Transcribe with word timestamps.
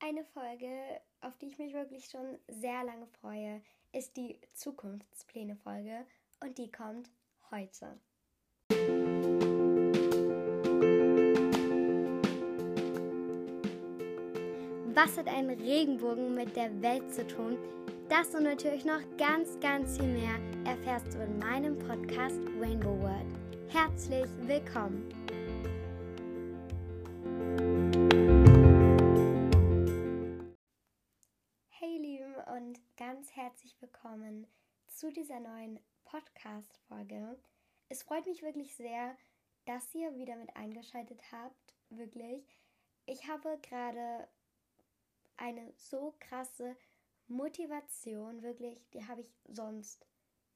Eine 0.00 0.24
Folge, 0.24 1.00
auf 1.22 1.36
die 1.38 1.46
ich 1.46 1.58
mich 1.58 1.74
wirklich 1.74 2.04
schon 2.04 2.38
sehr 2.46 2.84
lange 2.84 3.08
freue, 3.20 3.60
ist 3.92 4.16
die 4.16 4.38
Zukunftspläne-Folge 4.54 6.06
und 6.40 6.56
die 6.56 6.70
kommt 6.70 7.10
heute. 7.50 7.98
Was 14.94 15.18
hat 15.18 15.26
ein 15.26 15.50
Regenbogen 15.50 16.32
mit 16.32 16.54
der 16.54 16.80
Welt 16.80 17.12
zu 17.12 17.26
tun? 17.26 17.58
Das 18.08 18.34
und 18.36 18.44
natürlich 18.44 18.84
noch 18.84 19.00
ganz, 19.16 19.58
ganz 19.58 19.98
viel 19.98 20.12
mehr 20.12 20.38
erfährst 20.64 21.12
du 21.12 21.18
in 21.24 21.40
meinem 21.40 21.76
Podcast 21.76 22.40
Rainbow 22.60 22.96
World. 23.00 23.26
Herzlich 23.68 24.28
willkommen! 24.46 25.12
Herzlich 33.38 33.80
willkommen 33.80 34.48
zu 34.88 35.12
dieser 35.12 35.38
neuen 35.38 35.78
Podcast-Folge. 36.02 37.38
Es 37.88 38.02
freut 38.02 38.26
mich 38.26 38.42
wirklich 38.42 38.74
sehr, 38.74 39.16
dass 39.64 39.94
ihr 39.94 40.16
wieder 40.16 40.34
mit 40.34 40.56
eingeschaltet 40.56 41.22
habt. 41.30 41.76
Wirklich. 41.88 42.58
Ich 43.06 43.28
habe 43.28 43.56
gerade 43.62 44.26
eine 45.36 45.72
so 45.76 46.16
krasse 46.18 46.76
Motivation, 47.28 48.42
wirklich, 48.42 48.90
die 48.90 49.06
habe 49.06 49.20
ich 49.20 49.32
sonst 49.44 50.04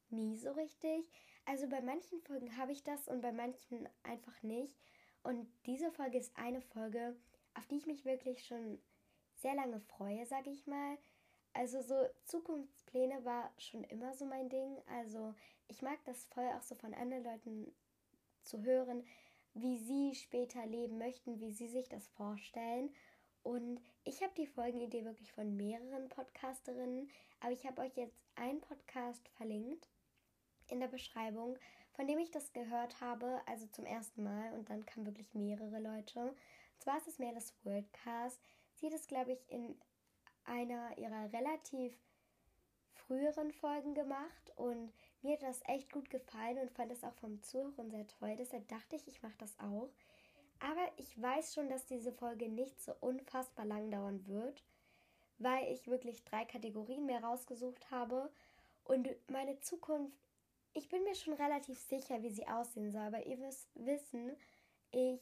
nie 0.08 0.36
so 0.36 0.50
richtig. 0.50 1.08
Also 1.44 1.68
bei 1.68 1.82
manchen 1.82 2.20
Folgen 2.22 2.56
habe 2.56 2.72
ich 2.72 2.82
das 2.82 3.06
und 3.06 3.20
bei 3.20 3.30
manchen 3.30 3.88
einfach 4.02 4.42
nicht. 4.42 4.76
Und 5.22 5.46
diese 5.66 5.92
Folge 5.92 6.18
ist 6.18 6.36
eine 6.36 6.60
Folge, 6.60 7.16
auf 7.54 7.64
die 7.68 7.76
ich 7.76 7.86
mich 7.86 8.04
wirklich 8.04 8.44
schon 8.44 8.82
sehr 9.36 9.54
lange 9.54 9.78
freue, 9.78 10.26
sage 10.26 10.50
ich 10.50 10.66
mal. 10.66 10.98
Also 11.54 11.82
so 11.82 11.94
Zukunftspläne 12.24 13.24
war 13.24 13.52
schon 13.58 13.84
immer 13.84 14.14
so 14.14 14.24
mein 14.24 14.48
Ding. 14.48 14.82
Also 14.86 15.34
ich 15.68 15.82
mag 15.82 15.98
das 16.04 16.24
voll 16.26 16.48
auch 16.56 16.62
so 16.62 16.74
von 16.74 16.94
anderen 16.94 17.24
Leuten 17.24 17.74
zu 18.42 18.62
hören, 18.62 19.04
wie 19.54 19.78
sie 19.78 20.14
später 20.14 20.64
leben 20.66 20.98
möchten, 20.98 21.40
wie 21.40 21.52
sie 21.52 21.68
sich 21.68 21.88
das 21.88 22.08
vorstellen. 22.08 22.94
Und 23.42 23.80
ich 24.04 24.22
habe 24.22 24.32
die 24.36 24.46
Folgenidee 24.46 25.04
wirklich 25.04 25.32
von 25.32 25.56
mehreren 25.56 26.08
Podcasterinnen, 26.08 27.10
aber 27.40 27.52
ich 27.52 27.66
habe 27.66 27.82
euch 27.82 27.96
jetzt 27.96 28.24
einen 28.36 28.60
Podcast 28.60 29.28
verlinkt 29.30 29.88
in 30.68 30.80
der 30.80 30.88
Beschreibung, 30.88 31.58
von 31.92 32.06
dem 32.06 32.18
ich 32.18 32.30
das 32.30 32.52
gehört 32.52 33.00
habe, 33.00 33.40
also 33.46 33.66
zum 33.66 33.84
ersten 33.84 34.22
Mal 34.22 34.52
und 34.54 34.70
dann 34.70 34.86
kamen 34.86 35.06
wirklich 35.06 35.34
mehrere 35.34 35.80
Leute. 35.80 36.20
Und 36.20 36.36
zwar 36.78 36.98
ist 36.98 37.08
es 37.08 37.18
mehr 37.18 37.32
das 37.32 37.52
Worldcast. 37.64 38.40
Sie 38.74 38.86
hat 38.86 38.94
es, 38.94 39.06
glaube 39.06 39.32
ich, 39.32 39.50
in 39.50 39.76
einer 40.44 40.96
ihrer 40.98 41.32
relativ 41.32 41.96
früheren 42.92 43.52
Folgen 43.52 43.94
gemacht 43.94 44.52
und 44.56 44.92
mir 45.22 45.34
hat 45.34 45.42
das 45.42 45.60
echt 45.66 45.92
gut 45.92 46.10
gefallen 46.10 46.58
und 46.58 46.70
fand 46.70 46.92
es 46.92 47.04
auch 47.04 47.14
vom 47.14 47.42
Zuhören 47.42 47.90
sehr 47.90 48.06
toll. 48.06 48.36
Deshalb 48.36 48.68
dachte 48.68 48.96
ich, 48.96 49.06
ich 49.06 49.22
mache 49.22 49.38
das 49.38 49.58
auch. 49.58 49.90
Aber 50.60 50.86
ich 50.96 51.20
weiß 51.20 51.54
schon, 51.54 51.68
dass 51.68 51.86
diese 51.86 52.12
Folge 52.12 52.48
nicht 52.48 52.80
so 52.80 52.92
unfassbar 53.00 53.64
lang 53.64 53.90
dauern 53.90 54.26
wird, 54.26 54.62
weil 55.38 55.72
ich 55.72 55.88
wirklich 55.88 56.24
drei 56.24 56.44
Kategorien 56.44 57.06
mehr 57.06 57.22
rausgesucht 57.22 57.90
habe 57.90 58.30
und 58.84 59.08
meine 59.28 59.58
Zukunft, 59.60 60.16
ich 60.72 60.88
bin 60.88 61.02
mir 61.04 61.14
schon 61.14 61.34
relativ 61.34 61.78
sicher, 61.78 62.22
wie 62.22 62.30
sie 62.30 62.46
aussehen 62.46 62.90
soll, 62.90 63.02
aber 63.02 63.26
ihr 63.26 63.36
müsst 63.36 63.68
wissen, 63.74 64.36
ich 64.90 65.20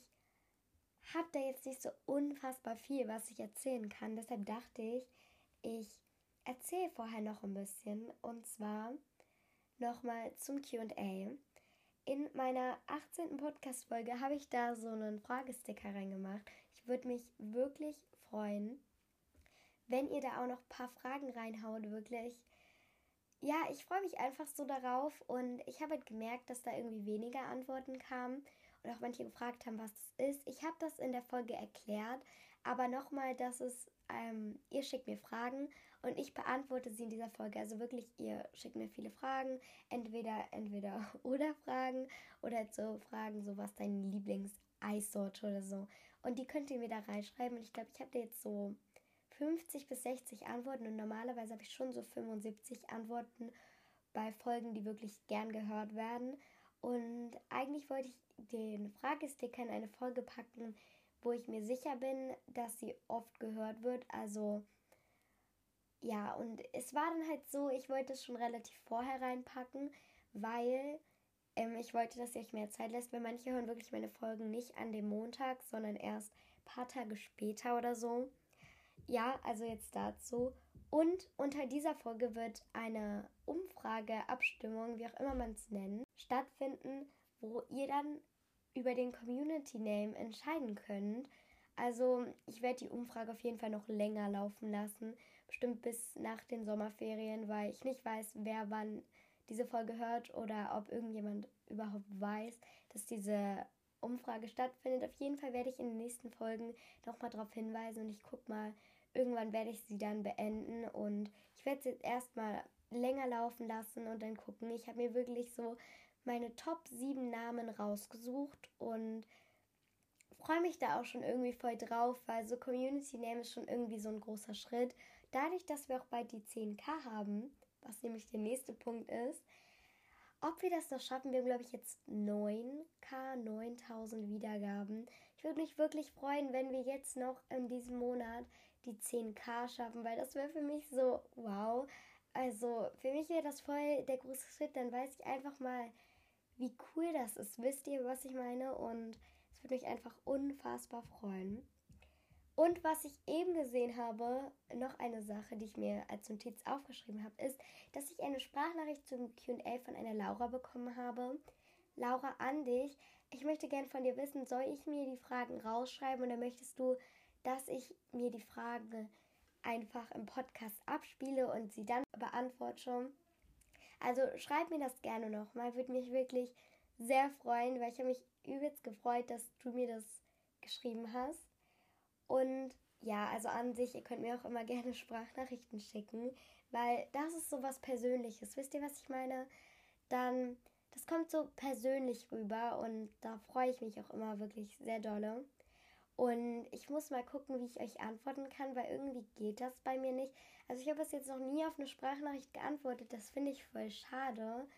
habe 1.15 1.29
da 1.33 1.41
jetzt 1.41 1.67
nicht 1.67 1.83
so 1.83 1.91
unfassbar 2.07 2.77
viel, 2.77 3.09
was 3.09 3.31
ich 3.31 3.41
erzählen 3.41 3.89
kann. 3.89 4.17
Deshalb 4.17 4.47
dachte 4.47 4.83
ich, 4.83 5.09
ich 5.63 5.89
erzähle 6.45 6.91
vorher 6.91 7.21
noch 7.21 7.43
ein 7.43 7.55
bisschen. 7.55 8.11
Und 8.23 8.47
zwar 8.47 8.93
nochmal 9.79 10.35
zum 10.37 10.63
QA. 10.63 11.31
In 12.05 12.29
meiner 12.35 12.79
18. 12.87 13.37
Podcast-Folge 13.37 14.21
habe 14.21 14.35
ich 14.35 14.49
da 14.49 14.75
so 14.75 14.89
einen 14.89 15.21
Fragesticker 15.21 15.95
reingemacht. 15.95 16.51
Ich 16.75 16.89
würde 16.89 17.09
mich 17.09 17.31
wirklich 17.39 17.97
freuen, 18.29 18.81
wenn 19.87 20.09
ihr 20.09 20.21
da 20.21 20.43
auch 20.43 20.47
noch 20.47 20.61
ein 20.61 20.69
paar 20.69 20.89
Fragen 20.89 21.31
reinhaut, 21.31 21.91
wirklich. 21.91 22.41
Ja, 23.43 23.57
ich 23.71 23.85
freue 23.85 24.03
mich 24.03 24.19
einfach 24.19 24.47
so 24.47 24.65
darauf 24.65 25.13
und 25.27 25.61
ich 25.67 25.81
habe 25.81 25.93
halt 25.93 26.07
gemerkt, 26.07 26.51
dass 26.51 26.63
da 26.63 26.77
irgendwie 26.77 27.07
weniger 27.07 27.41
Antworten 27.41 27.99
kamen 27.99 28.45
und 28.83 28.91
auch 28.91 29.01
manche 29.01 29.25
gefragt 29.25 29.67
haben, 29.67 29.79
was 29.79 29.93
das 29.95 30.29
ist. 30.29 30.47
Ich 30.47 30.63
habe 30.63 30.77
das 30.81 30.99
in 30.99 31.13
der 31.13 31.23
Folge 31.23 31.55
erklärt, 31.55 32.23
aber 32.63 32.89
nochmal, 32.89 33.35
dass 33.37 33.61
es, 33.61 33.91
ähm, 34.09 34.59
ihr 34.71 34.83
schickt 34.83 35.07
mir 35.07 35.19
Fragen 35.19 35.69
und 36.03 36.19
ich 36.19 36.35
beantworte 36.35 36.91
sie 36.91 37.05
in 37.05 37.11
dieser 37.11 37.31
Folge. 37.31 37.59
Also 37.59 37.79
wirklich, 37.79 38.09
ihr 38.19 38.49
schickt 38.55 38.77
mir 38.77 38.89
viele 38.89 39.11
Fragen, 39.11 39.61
entweder, 39.89 40.45
entweder 40.51 41.11
oder 41.23 41.55
Fragen 41.65 42.09
oder 42.43 42.67
so 42.73 42.99
Fragen, 43.11 43.43
so 43.43 43.57
was 43.57 43.75
deine 43.75 44.03
Lieblings-Eissorte 44.03 45.47
oder 45.47 45.63
so. 45.63 45.89
Und 46.23 46.39
die 46.39 46.47
könnt 46.47 46.71
ihr 46.71 46.79
mir 46.79 46.89
da 46.89 46.99
reinschreiben 47.01 47.57
und 47.57 47.65
ich 47.65 47.73
glaube, 47.73 47.91
ich 47.93 48.01
habe 48.01 48.11
da 48.13 48.19
jetzt 48.19 48.43
so 48.43 48.75
50 49.39 49.89
bis 49.89 50.03
60 50.03 50.47
Antworten 50.47 50.87
und 50.87 50.97
normalerweise 50.97 51.53
habe 51.53 51.63
ich 51.63 51.73
schon 51.73 51.93
so 51.93 52.03
75 52.03 52.91
Antworten 52.91 53.51
bei 54.13 54.33
Folgen, 54.33 54.75
die 54.75 54.85
wirklich 54.85 55.27
gern 55.29 55.51
gehört 55.51 55.95
werden. 55.95 56.37
Und 56.81 57.33
eigentlich 57.51 57.89
wollte 57.91 58.09
ich 58.09 58.47
den 58.51 58.91
Fragesticker 59.01 59.63
in 59.63 59.71
eine 59.71 59.89
Folge 59.89 60.23
packen, 60.23 60.75
wo 61.23 61.33
ich 61.33 61.49
mir 61.49 61.63
sicher 61.63 61.97
bin, 61.97 62.35
dass 62.47 62.81
sie 62.81 62.95
oft 63.09 63.39
gehört 63.39 63.83
wird. 63.83 64.05
Also 64.09 64.65
ja, 66.01 66.33
und 66.35 66.63
es 66.73 66.95
war 66.95 67.05
dann 67.11 67.29
halt 67.29 67.47
so, 67.51 67.69
ich 67.69 67.91
wollte 67.91 68.15
es 68.15 68.25
schon 68.25 68.37
relativ 68.37 68.75
vorher 68.87 69.21
reinpacken, 69.21 69.91
weil 70.33 70.99
ähm, 71.57 71.77
ich 71.77 71.93
wollte, 71.93 72.19
dass 72.19 72.35
ihr 72.35 72.41
euch 72.41 72.53
mehr 72.55 72.71
Zeit 72.71 72.91
lässt, 72.91 73.13
weil 73.13 73.21
manche 73.21 73.51
hören 73.51 73.67
wirklich 73.67 73.93
meine 73.93 74.09
Folgen 74.09 74.51
nicht 74.51 74.77
an 74.79 74.93
dem 74.93 75.09
Montag, 75.09 75.63
sondern 75.63 75.97
erst 75.97 76.33
ein 76.33 76.65
paar 76.65 76.89
Tage 76.89 77.17
später 77.17 77.77
oder 77.77 77.95
so. 77.95 78.33
Ja, 79.07 79.39
also 79.43 79.65
jetzt 79.65 79.95
dazu. 79.95 80.55
Und 80.91 81.31
unter 81.37 81.67
dieser 81.67 81.95
Folge 81.95 82.35
wird 82.35 82.63
eine 82.73 83.29
Umfrage, 83.47 84.29
Abstimmung, 84.29 84.99
wie 84.99 85.07
auch 85.07 85.21
immer 85.21 85.35
man 85.35 85.53
es 85.53 85.71
nennt, 85.71 86.05
stattfinden, 86.17 87.07
wo 87.41 87.63
ihr 87.71 87.87
dann 87.87 88.19
über 88.75 88.95
den 88.95 89.13
Community 89.13 89.79
Name 89.79 90.17
entscheiden 90.17 90.75
könnt. 90.75 91.29
Also 91.77 92.27
ich 92.47 92.61
werde 92.61 92.85
die 92.85 92.91
Umfrage 92.91 93.33
auf 93.33 93.41
jeden 93.41 93.59
Fall 93.59 93.71
noch 93.71 93.89
länger 93.89 94.29
laufen 94.29 94.71
lassen, 94.71 95.17
bestimmt 95.47 95.83
bis 95.83 96.15
nach 96.17 96.43
den 96.45 96.65
Sommerferien, 96.65 97.49
weil 97.49 97.71
ich 97.71 97.85
nicht 97.85 98.05
weiß, 98.05 98.33
wer 98.35 98.69
wann 98.69 99.03
diese 99.49 99.65
Folge 99.65 99.97
hört 99.97 100.33
oder 100.35 100.75
ob 100.77 100.93
irgendjemand 100.93 101.49
überhaupt 101.69 102.05
weiß, 102.21 102.61
dass 102.91 103.07
diese 103.07 103.67
Umfrage 104.01 104.49
stattfindet. 104.49 105.05
Auf 105.05 105.17
jeden 105.17 105.37
Fall 105.37 105.53
werde 105.53 105.71
ich 105.71 105.79
in 105.79 105.87
den 105.87 105.97
nächsten 105.99 106.31
Folgen 106.31 106.75
nochmal 107.07 107.31
darauf 107.31 107.53
hinweisen 107.53 108.07
und 108.07 108.11
ich 108.11 108.23
gucke 108.23 108.51
mal, 108.51 108.75
irgendwann 109.15 109.53
werde 109.53 109.71
ich 109.71 109.81
sie 109.83 109.99
dann 109.99 110.23
beenden 110.23 110.85
und 110.89 111.31
ich 111.57 111.65
werde 111.65 111.83
sie 111.83 111.91
jetzt 111.91 112.05
erstmal 112.05 112.63
länger 112.91 113.27
laufen 113.27 113.67
lassen 113.67 114.07
und 114.07 114.23
dann 114.23 114.37
gucken. 114.37 114.71
Ich 114.71 114.89
habe 114.89 114.99
mir 114.99 115.15
wirklich 115.15 115.53
so 115.53 115.77
meine 116.25 116.55
Top 116.57 116.87
7 116.89 117.31
Namen 117.31 117.69
rausgesucht 117.69 118.71
und 118.79 119.25
freue 120.39 120.61
mich 120.61 120.79
da 120.79 121.01
auch 121.01 121.05
schon 121.05 121.23
irgendwie 121.23 121.53
voll 121.53 121.77
drauf, 121.77 122.21
weil 122.27 122.47
so 122.47 122.57
Community 122.57 123.19
Name 123.19 123.41
ist 123.41 123.53
schon 123.53 123.69
irgendwie 123.69 123.99
so 123.99 124.09
ein 124.09 124.21
großer 124.21 124.55
Schritt. 124.55 124.95
Dadurch, 125.33 125.65
dass 125.67 125.89
wir 125.89 126.01
auch 126.01 126.07
bald 126.07 126.33
die 126.33 126.41
10k 126.41 126.87
haben, 127.05 127.55
was 127.83 128.03
nämlich 128.03 128.29
der 128.29 128.41
nächste 128.41 128.73
Punkt 128.73 129.11
ist, 129.11 129.43
ob 130.43 130.61
wir 130.63 130.71
das 130.71 130.91
noch 130.91 131.01
schaffen, 131.01 131.33
wir 131.33 131.41
haben 131.41 131.47
glaube 131.47 131.63
ich 131.63 131.73
jetzt 131.73 131.99
9k, 132.09 133.37
9000 133.37 134.31
Wiedergaben. 134.31 135.07
Ich 135.37 135.45
würde 135.45 135.61
mich 135.61 135.77
wirklich 135.77 136.11
freuen, 136.13 136.53
wenn 136.53 136.71
wir 136.71 136.81
jetzt 136.81 137.17
noch 137.17 137.43
in 137.51 137.69
diesem 137.69 137.99
Monat 137.99 138.47
die 138.85 138.95
10k 138.95 139.69
schaffen, 139.69 140.05
weil 140.05 140.17
das 140.17 140.35
wäre 140.35 140.49
für 140.49 140.63
mich 140.63 140.89
so 140.89 141.21
wow. 141.37 141.89
Also 142.33 142.89
für 143.01 143.13
mich 143.13 143.29
wäre 143.29 143.43
das 143.43 143.61
voll 143.61 144.05
der 144.07 144.19
große 144.19 144.49
Schritt, 144.53 144.77
dann 144.77 144.93
weiß 144.93 145.19
ich 145.19 145.27
einfach 145.27 145.59
mal, 145.61 145.91
wie 146.57 146.77
cool 146.95 147.13
das 147.13 147.37
ist. 147.37 147.61
Wisst 147.63 147.89
ihr, 147.89 148.05
was 148.05 148.25
ich 148.25 148.35
meine? 148.35 148.75
Und 148.75 149.19
es 149.51 149.63
würde 149.63 149.75
mich 149.75 149.87
einfach 149.87 150.15
unfassbar 150.25 151.03
freuen. 151.03 151.67
Und 152.55 152.85
was 152.85 153.07
ich 153.07 153.19
eben 153.27 153.55
gesehen 153.55 153.97
habe, 153.97 154.53
noch 154.75 154.99
eine 154.99 155.23
Sache, 155.23 155.57
die 155.57 155.65
ich 155.65 155.77
mir 155.79 156.05
als 156.09 156.29
Notiz 156.29 156.61
aufgeschrieben 156.67 157.25
habe, 157.25 157.35
ist, 157.43 157.59
dass 157.93 158.11
ich 158.11 158.23
eine 158.23 158.39
Sprachnachricht 158.39 159.09
zum 159.09 159.35
QA 159.35 159.79
von 159.83 159.97
einer 159.97 160.13
Laura 160.13 160.47
bekommen 160.49 160.95
habe. 160.95 161.41
Laura, 161.97 162.35
an 162.39 162.65
dich. 162.65 162.99
Ich 163.31 163.45
möchte 163.45 163.69
gern 163.69 163.87
von 163.87 164.05
dir 164.05 164.17
wissen, 164.17 164.45
soll 164.45 164.65
ich 164.69 164.87
mir 164.87 165.07
die 165.07 165.17
Fragen 165.17 165.59
rausschreiben 165.61 166.27
oder 166.27 166.37
möchtest 166.37 166.79
du, 166.79 166.99
dass 167.43 167.69
ich 167.69 167.95
mir 168.13 168.31
die 168.31 168.43
Frage 168.43 169.09
einfach 169.63 170.11
im 170.13 170.27
Podcast 170.27 170.77
abspiele 170.87 171.51
und 171.51 171.73
sie 171.73 171.85
dann 171.85 172.05
beantworte? 172.19 173.11
Also 174.01 174.23
schreib 174.37 174.71
mir 174.71 174.79
das 174.79 175.01
gerne 175.03 175.31
nochmal, 175.31 175.75
würde 175.75 175.93
mich 175.93 176.11
wirklich 176.11 176.55
sehr 176.99 177.31
freuen, 177.43 177.81
weil 177.81 177.93
ich 177.93 177.99
habe 177.99 178.09
mich 178.09 178.23
übelst 178.47 178.83
gefreut, 178.85 179.31
dass 179.31 179.45
du 179.63 179.71
mir 179.71 179.87
das 179.87 180.05
geschrieben 180.61 181.13
hast. 181.13 181.47
Und 182.27 182.71
ja, 183.01 183.29
also 183.29 183.49
an 183.49 183.75
sich, 183.75 183.95
ihr 183.95 184.03
könnt 184.03 184.23
mir 184.23 184.37
auch 184.37 184.45
immer 184.45 184.65
gerne 184.65 184.95
Sprachnachrichten 184.95 185.81
schicken, 185.81 186.31
weil 186.71 187.07
das 187.13 187.35
ist 187.35 187.51
so 187.51 187.63
was 187.63 187.79
Persönliches. 187.81 188.57
Wisst 188.57 188.75
ihr, 188.75 188.83
was 188.83 189.01
ich 189.01 189.09
meine? 189.09 189.47
Dann, 190.09 190.57
das 190.93 191.07
kommt 191.07 191.31
so 191.31 191.49
persönlich 191.57 192.31
rüber 192.31 192.79
und 192.81 193.11
da 193.21 193.39
freue 193.39 193.71
ich 193.71 193.81
mich 193.81 193.99
auch 194.01 194.11
immer 194.11 194.39
wirklich 194.39 194.77
sehr 194.79 195.01
dolle. 195.01 195.45
Und 196.21 196.67
ich 196.71 196.91
muss 196.91 197.09
mal 197.09 197.25
gucken, 197.25 197.59
wie 197.59 197.65
ich 197.65 197.81
euch 197.81 197.99
antworten 197.99 198.47
kann, 198.51 198.77
weil 198.77 198.91
irgendwie 198.91 199.25
geht 199.37 199.59
das 199.63 199.75
bei 199.85 199.97
mir 199.97 200.13
nicht. 200.13 200.35
Also 200.69 200.83
ich 200.83 200.91
habe 200.91 201.01
es 201.01 201.13
jetzt 201.13 201.29
noch 201.29 201.39
nie 201.39 201.65
auf 201.65 201.79
eine 201.79 201.87
Sprachnachricht 201.87 202.53
geantwortet. 202.53 203.11
Das 203.11 203.31
finde 203.31 203.53
ich 203.53 203.65
voll 203.65 203.91
schade. 203.91 204.69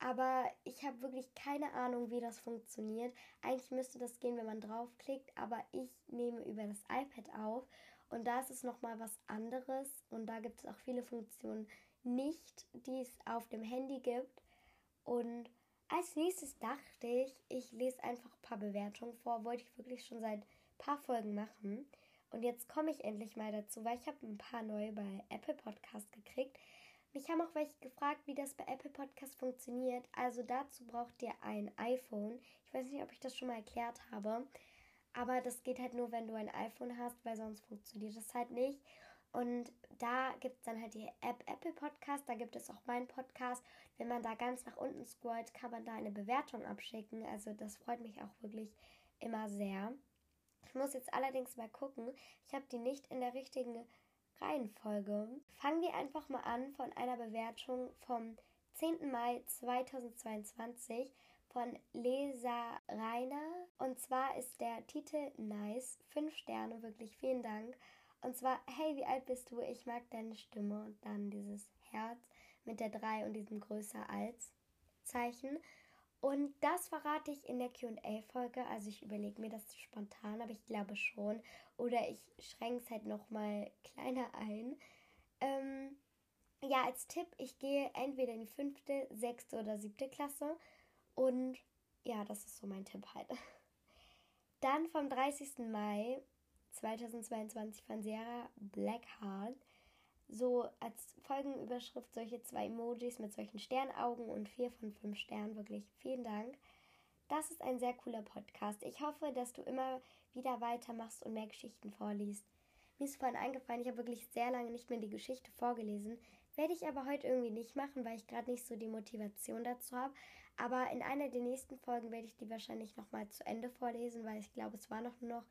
Aber 0.00 0.44
ich 0.64 0.84
habe 0.84 1.00
wirklich 1.00 1.32
keine 1.36 1.72
Ahnung, 1.74 2.10
wie 2.10 2.18
das 2.18 2.40
funktioniert. 2.40 3.14
Eigentlich 3.42 3.70
müsste 3.70 4.00
das 4.00 4.18
gehen, 4.18 4.36
wenn 4.36 4.46
man 4.46 4.60
draufklickt, 4.60 5.30
aber 5.38 5.64
ich 5.70 6.02
nehme 6.08 6.42
über 6.46 6.64
das 6.64 6.82
iPad 6.90 7.32
auf 7.38 7.64
und 8.10 8.24
da 8.24 8.40
ist 8.40 8.50
es 8.50 8.64
nochmal 8.64 8.98
was 8.98 9.20
anderes 9.28 10.02
und 10.10 10.26
da 10.26 10.40
gibt 10.40 10.58
es 10.58 10.66
auch 10.66 10.78
viele 10.78 11.04
Funktionen 11.04 11.68
nicht, 12.02 12.66
die 12.72 13.02
es 13.02 13.16
auf 13.24 13.48
dem 13.50 13.62
Handy 13.62 14.00
gibt. 14.00 14.42
Und 15.04 15.48
als 15.86 16.16
nächstes 16.16 16.58
dachte 16.58 17.06
ich, 17.06 17.36
ich 17.48 17.70
lese 17.70 18.02
einfach 18.02 18.30
ein 18.34 18.42
paar 18.42 18.58
Bewertungen 18.58 19.14
vor. 19.14 19.44
Wollte 19.44 19.62
ich 19.62 19.78
wirklich 19.78 20.04
schon 20.04 20.18
seit 20.18 20.44
paar 20.82 20.98
Folgen 20.98 21.34
machen. 21.34 21.86
Und 22.30 22.42
jetzt 22.42 22.68
komme 22.68 22.90
ich 22.90 23.04
endlich 23.04 23.36
mal 23.36 23.52
dazu, 23.52 23.84
weil 23.84 23.98
ich 23.98 24.06
habe 24.06 24.16
ein 24.22 24.38
paar 24.38 24.62
neue 24.62 24.92
bei 24.92 25.24
Apple 25.28 25.54
Podcast 25.54 26.10
gekriegt. 26.12 26.58
Mich 27.12 27.28
haben 27.28 27.42
auch 27.42 27.54
welche 27.54 27.78
gefragt, 27.80 28.26
wie 28.26 28.34
das 28.34 28.54
bei 28.54 28.64
Apple 28.64 28.90
Podcast 28.90 29.38
funktioniert. 29.38 30.08
Also 30.16 30.42
dazu 30.42 30.84
braucht 30.86 31.22
ihr 31.22 31.32
ein 31.42 31.70
iPhone. 31.76 32.40
Ich 32.66 32.72
weiß 32.72 32.90
nicht, 32.90 33.02
ob 33.02 33.12
ich 33.12 33.20
das 33.20 33.36
schon 33.36 33.48
mal 33.48 33.56
erklärt 33.56 34.00
habe. 34.10 34.46
Aber 35.12 35.42
das 35.42 35.62
geht 35.62 35.78
halt 35.78 35.92
nur, 35.92 36.10
wenn 36.10 36.26
du 36.26 36.34
ein 36.34 36.48
iPhone 36.48 36.96
hast, 36.98 37.22
weil 37.24 37.36
sonst 37.36 37.66
funktioniert 37.66 38.16
das 38.16 38.32
halt 38.32 38.50
nicht. 38.50 38.80
Und 39.32 39.70
da 39.98 40.32
gibt 40.40 40.56
es 40.56 40.62
dann 40.62 40.80
halt 40.80 40.94
die 40.94 41.08
App 41.20 41.42
Apple 41.46 41.72
Podcast, 41.72 42.28
da 42.28 42.34
gibt 42.34 42.56
es 42.56 42.70
auch 42.70 42.84
meinen 42.86 43.08
Podcast. 43.08 43.62
Wenn 43.98 44.08
man 44.08 44.22
da 44.22 44.34
ganz 44.34 44.64
nach 44.64 44.76
unten 44.76 45.04
scrollt, 45.04 45.52
kann 45.54 45.70
man 45.70 45.84
da 45.84 45.94
eine 45.94 46.10
Bewertung 46.10 46.64
abschicken. 46.64 47.24
Also 47.26 47.52
das 47.52 47.76
freut 47.76 48.00
mich 48.00 48.20
auch 48.22 48.42
wirklich 48.42 48.74
immer 49.20 49.48
sehr. 49.48 49.92
Ich 50.64 50.74
muss 50.74 50.94
jetzt 50.94 51.12
allerdings 51.12 51.56
mal 51.56 51.68
gucken. 51.68 52.14
Ich 52.46 52.54
habe 52.54 52.64
die 52.72 52.78
nicht 52.78 53.06
in 53.08 53.20
der 53.20 53.34
richtigen 53.34 53.86
Reihenfolge. 54.40 55.28
Fangen 55.54 55.82
wir 55.82 55.94
einfach 55.94 56.28
mal 56.28 56.40
an 56.40 56.72
von 56.72 56.92
einer 56.94 57.16
Bewertung 57.16 57.90
vom 58.00 58.36
10. 58.74 59.10
Mai 59.10 59.42
2022 59.46 61.14
von 61.48 61.78
Lesa 61.92 62.80
Rainer. 62.88 63.66
Und 63.78 63.98
zwar 64.00 64.36
ist 64.36 64.60
der 64.60 64.86
Titel 64.86 65.30
Nice. 65.36 65.98
5 66.08 66.34
Sterne, 66.34 66.82
wirklich 66.82 67.16
vielen 67.18 67.42
Dank. 67.42 67.76
Und 68.22 68.36
zwar, 68.36 68.60
hey, 68.66 68.96
wie 68.96 69.04
alt 69.04 69.26
bist 69.26 69.50
du? 69.50 69.60
Ich 69.60 69.86
mag 69.86 70.02
deine 70.10 70.36
Stimme. 70.36 70.84
Und 70.84 71.04
dann 71.04 71.30
dieses 71.30 71.68
Herz 71.90 72.28
mit 72.64 72.80
der 72.80 72.90
3 72.90 73.26
und 73.26 73.34
diesem 73.34 73.60
größer 73.60 74.08
als 74.08 74.52
Zeichen. 75.04 75.58
Und 76.22 76.54
das 76.60 76.86
verrate 76.86 77.32
ich 77.32 77.48
in 77.48 77.58
der 77.58 77.68
QA-Folge. 77.68 78.64
Also 78.66 78.88
ich 78.88 79.02
überlege 79.02 79.40
mir 79.40 79.50
das 79.50 79.74
spontan, 79.76 80.40
aber 80.40 80.52
ich 80.52 80.64
glaube 80.66 80.94
schon. 80.94 81.42
Oder 81.76 82.08
ich 82.08 82.22
schränke 82.38 82.84
es 82.84 82.90
halt 82.90 83.06
nochmal 83.06 83.72
kleiner 83.82 84.32
ein. 84.36 84.76
Ähm, 85.40 85.96
ja, 86.62 86.84
als 86.84 87.08
Tipp, 87.08 87.26
ich 87.38 87.58
gehe 87.58 87.90
entweder 87.94 88.32
in 88.32 88.42
die 88.42 88.46
fünfte, 88.46 89.08
sechste 89.10 89.58
oder 89.58 89.78
siebte 89.78 90.08
Klasse. 90.08 90.56
Und 91.16 91.58
ja, 92.04 92.24
das 92.24 92.44
ist 92.44 92.58
so 92.58 92.68
mein 92.68 92.84
Tipp 92.84 93.04
halt. 93.14 93.26
Dann 94.60 94.86
vom 94.90 95.08
30. 95.08 95.58
Mai 95.72 96.22
2022 96.70 97.82
von 97.82 98.00
Sarah 98.00 98.48
Blackheart 98.54 99.56
so 100.32 100.66
als 100.80 101.14
Folgenüberschrift 101.22 102.12
solche 102.14 102.42
zwei 102.42 102.66
Emojis 102.66 103.18
mit 103.18 103.32
solchen 103.32 103.58
Sternaugen 103.58 104.26
und 104.26 104.48
vier 104.48 104.70
von 104.72 104.92
fünf 104.92 105.18
Sternen. 105.18 105.56
Wirklich 105.56 105.84
vielen 105.98 106.24
Dank. 106.24 106.56
Das 107.28 107.50
ist 107.50 107.62
ein 107.62 107.78
sehr 107.78 107.94
cooler 107.94 108.22
Podcast. 108.22 108.82
Ich 108.82 109.00
hoffe, 109.00 109.32
dass 109.32 109.52
du 109.52 109.62
immer 109.62 110.00
wieder 110.34 110.60
weitermachst 110.60 111.24
und 111.24 111.34
mehr 111.34 111.46
Geschichten 111.46 111.90
vorliest. 111.92 112.44
Mir 112.98 113.06
ist 113.06 113.16
vorhin 113.16 113.36
eingefallen, 113.36 113.80
ich 113.82 113.88
habe 113.88 113.98
wirklich 113.98 114.26
sehr 114.28 114.50
lange 114.50 114.70
nicht 114.70 114.88
mehr 114.90 114.98
die 114.98 115.08
Geschichte 115.08 115.50
vorgelesen. 115.52 116.18
Werde 116.56 116.72
ich 116.72 116.86
aber 116.86 117.06
heute 117.06 117.26
irgendwie 117.26 117.50
nicht 117.50 117.76
machen, 117.76 118.04
weil 118.04 118.16
ich 118.16 118.26
gerade 118.26 118.50
nicht 118.50 118.66
so 118.66 118.76
die 118.76 118.88
Motivation 118.88 119.64
dazu 119.64 119.96
habe. 119.96 120.14
Aber 120.56 120.90
in 120.90 121.02
einer 121.02 121.28
der 121.28 121.40
nächsten 121.40 121.78
Folgen 121.78 122.10
werde 122.10 122.26
ich 122.26 122.36
die 122.36 122.50
wahrscheinlich 122.50 122.96
nochmal 122.96 123.28
zu 123.28 123.46
Ende 123.46 123.70
vorlesen, 123.70 124.24
weil 124.24 124.38
ich 124.38 124.52
glaube, 124.52 124.76
es 124.76 124.90
war 124.90 125.00
noch 125.00 125.18
nur 125.20 125.30
noch 125.30 125.44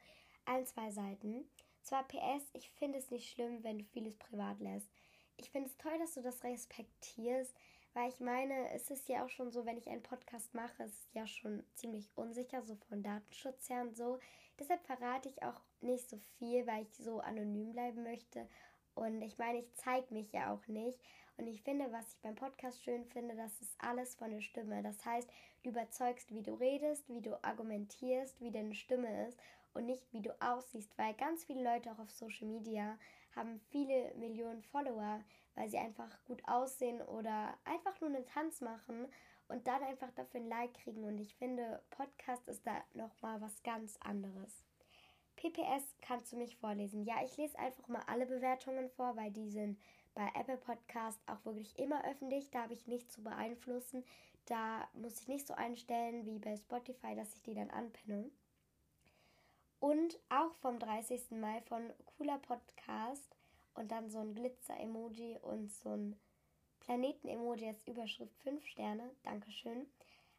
ein, 0.45 0.65
zwei 0.65 0.91
Seiten. 0.91 1.45
Zwar 1.83 2.07
PS, 2.07 2.49
ich 2.53 2.69
finde 2.71 2.99
es 2.99 3.11
nicht 3.11 3.29
schlimm, 3.29 3.63
wenn 3.63 3.79
du 3.79 3.85
vieles 3.85 4.15
privat 4.15 4.59
lässt. 4.59 4.89
Ich 5.37 5.49
finde 5.49 5.69
es 5.69 5.77
toll, 5.77 5.97
dass 5.99 6.13
du 6.13 6.21
das 6.21 6.43
respektierst, 6.43 7.55
weil 7.93 8.09
ich 8.09 8.19
meine, 8.19 8.69
es 8.71 8.89
ist 8.89 9.09
ja 9.09 9.25
auch 9.25 9.29
schon 9.29 9.51
so, 9.51 9.65
wenn 9.65 9.77
ich 9.77 9.89
einen 9.89 10.03
Podcast 10.03 10.53
mache, 10.53 10.83
es 10.83 10.93
ist 10.93 11.13
ja 11.13 11.27
schon 11.27 11.63
ziemlich 11.73 12.09
unsicher, 12.15 12.61
so 12.61 12.75
von 12.87 13.03
Datenschutz 13.03 13.69
her 13.69 13.81
und 13.81 13.97
so. 13.97 14.19
Deshalb 14.59 14.85
verrate 14.85 15.27
ich 15.27 15.41
auch 15.43 15.59
nicht 15.81 16.09
so 16.09 16.17
viel, 16.37 16.65
weil 16.67 16.83
ich 16.83 16.95
so 16.95 17.19
anonym 17.19 17.71
bleiben 17.71 18.03
möchte. 18.03 18.47
Und 18.93 19.21
ich 19.21 19.37
meine, 19.37 19.59
ich 19.59 19.73
zeige 19.73 20.13
mich 20.13 20.31
ja 20.31 20.53
auch 20.53 20.67
nicht. 20.67 20.99
Und 21.37 21.47
ich 21.47 21.63
finde, 21.63 21.91
was 21.91 22.13
ich 22.13 22.21
beim 22.21 22.35
Podcast 22.35 22.83
schön 22.83 23.03
finde, 23.05 23.35
das 23.35 23.59
ist 23.61 23.73
alles 23.79 24.15
von 24.15 24.29
der 24.29 24.41
Stimme. 24.41 24.83
Das 24.83 25.03
heißt, 25.03 25.29
du 25.63 25.69
überzeugst, 25.69 26.31
wie 26.33 26.43
du 26.43 26.53
redest, 26.53 27.09
wie 27.09 27.21
du 27.21 27.43
argumentierst, 27.43 28.39
wie 28.41 28.51
deine 28.51 28.75
Stimme 28.75 29.27
ist 29.27 29.39
und 29.73 29.85
nicht 29.85 30.11
wie 30.11 30.21
du 30.21 30.31
aussiehst, 30.41 30.97
weil 30.97 31.13
ganz 31.13 31.43
viele 31.45 31.63
Leute 31.63 31.91
auch 31.91 31.99
auf 31.99 32.11
Social 32.11 32.47
Media 32.47 32.97
haben 33.35 33.59
viele 33.69 34.13
Millionen 34.15 34.61
Follower, 34.61 35.21
weil 35.55 35.69
sie 35.69 35.77
einfach 35.77 36.23
gut 36.25 36.41
aussehen 36.47 37.01
oder 37.01 37.57
einfach 37.65 37.99
nur 38.01 38.09
einen 38.09 38.25
Tanz 38.25 38.61
machen 38.61 39.07
und 39.47 39.67
dann 39.67 39.83
einfach 39.83 40.11
dafür 40.11 40.39
ein 40.39 40.49
Like 40.49 40.73
kriegen 40.73 41.03
und 41.03 41.17
ich 41.17 41.35
finde 41.35 41.81
Podcast 41.89 42.47
ist 42.47 42.65
da 42.65 42.83
noch 42.93 43.21
mal 43.21 43.41
was 43.41 43.61
ganz 43.63 43.97
anderes. 44.01 44.65
PPS 45.35 45.95
kannst 46.01 46.31
du 46.31 46.37
mich 46.37 46.55
vorlesen. 46.57 47.03
Ja, 47.03 47.15
ich 47.23 47.35
lese 47.37 47.57
einfach 47.57 47.87
mal 47.87 48.03
alle 48.05 48.27
Bewertungen 48.27 48.89
vor, 48.89 49.15
weil 49.15 49.31
die 49.31 49.49
sind 49.49 49.79
bei 50.13 50.29
Apple 50.35 50.57
Podcast 50.57 51.19
auch 51.25 51.43
wirklich 51.45 51.77
immer 51.79 52.05
öffentlich. 52.05 52.51
Da 52.51 52.63
habe 52.63 52.73
ich 52.73 52.87
nichts 52.87 53.13
zu 53.13 53.23
beeinflussen. 53.23 54.03
Da 54.45 54.87
muss 54.93 55.19
ich 55.19 55.27
nicht 55.27 55.47
so 55.47 55.53
einstellen 55.53 56.25
wie 56.25 56.39
bei 56.39 56.55
Spotify, 56.57 57.15
dass 57.15 57.33
ich 57.33 57.41
die 57.41 57.55
dann 57.55 57.71
anpinne. 57.71 58.29
Und 59.81 60.19
auch 60.29 60.53
vom 60.61 60.77
30. 60.77 61.31
Mai 61.31 61.59
von 61.61 61.81
Cooler 62.05 62.37
Podcast 62.37 63.35
und 63.73 63.91
dann 63.91 64.11
so 64.11 64.19
ein 64.19 64.35
Glitzer-Emoji 64.35 65.39
und 65.41 65.71
so 65.71 65.89
ein 65.89 66.15
Planeten-Emoji 66.81 67.69
als 67.69 67.87
Überschrift 67.87 68.37
5 68.43 68.63
Sterne. 68.63 69.09
Dankeschön. 69.23 69.87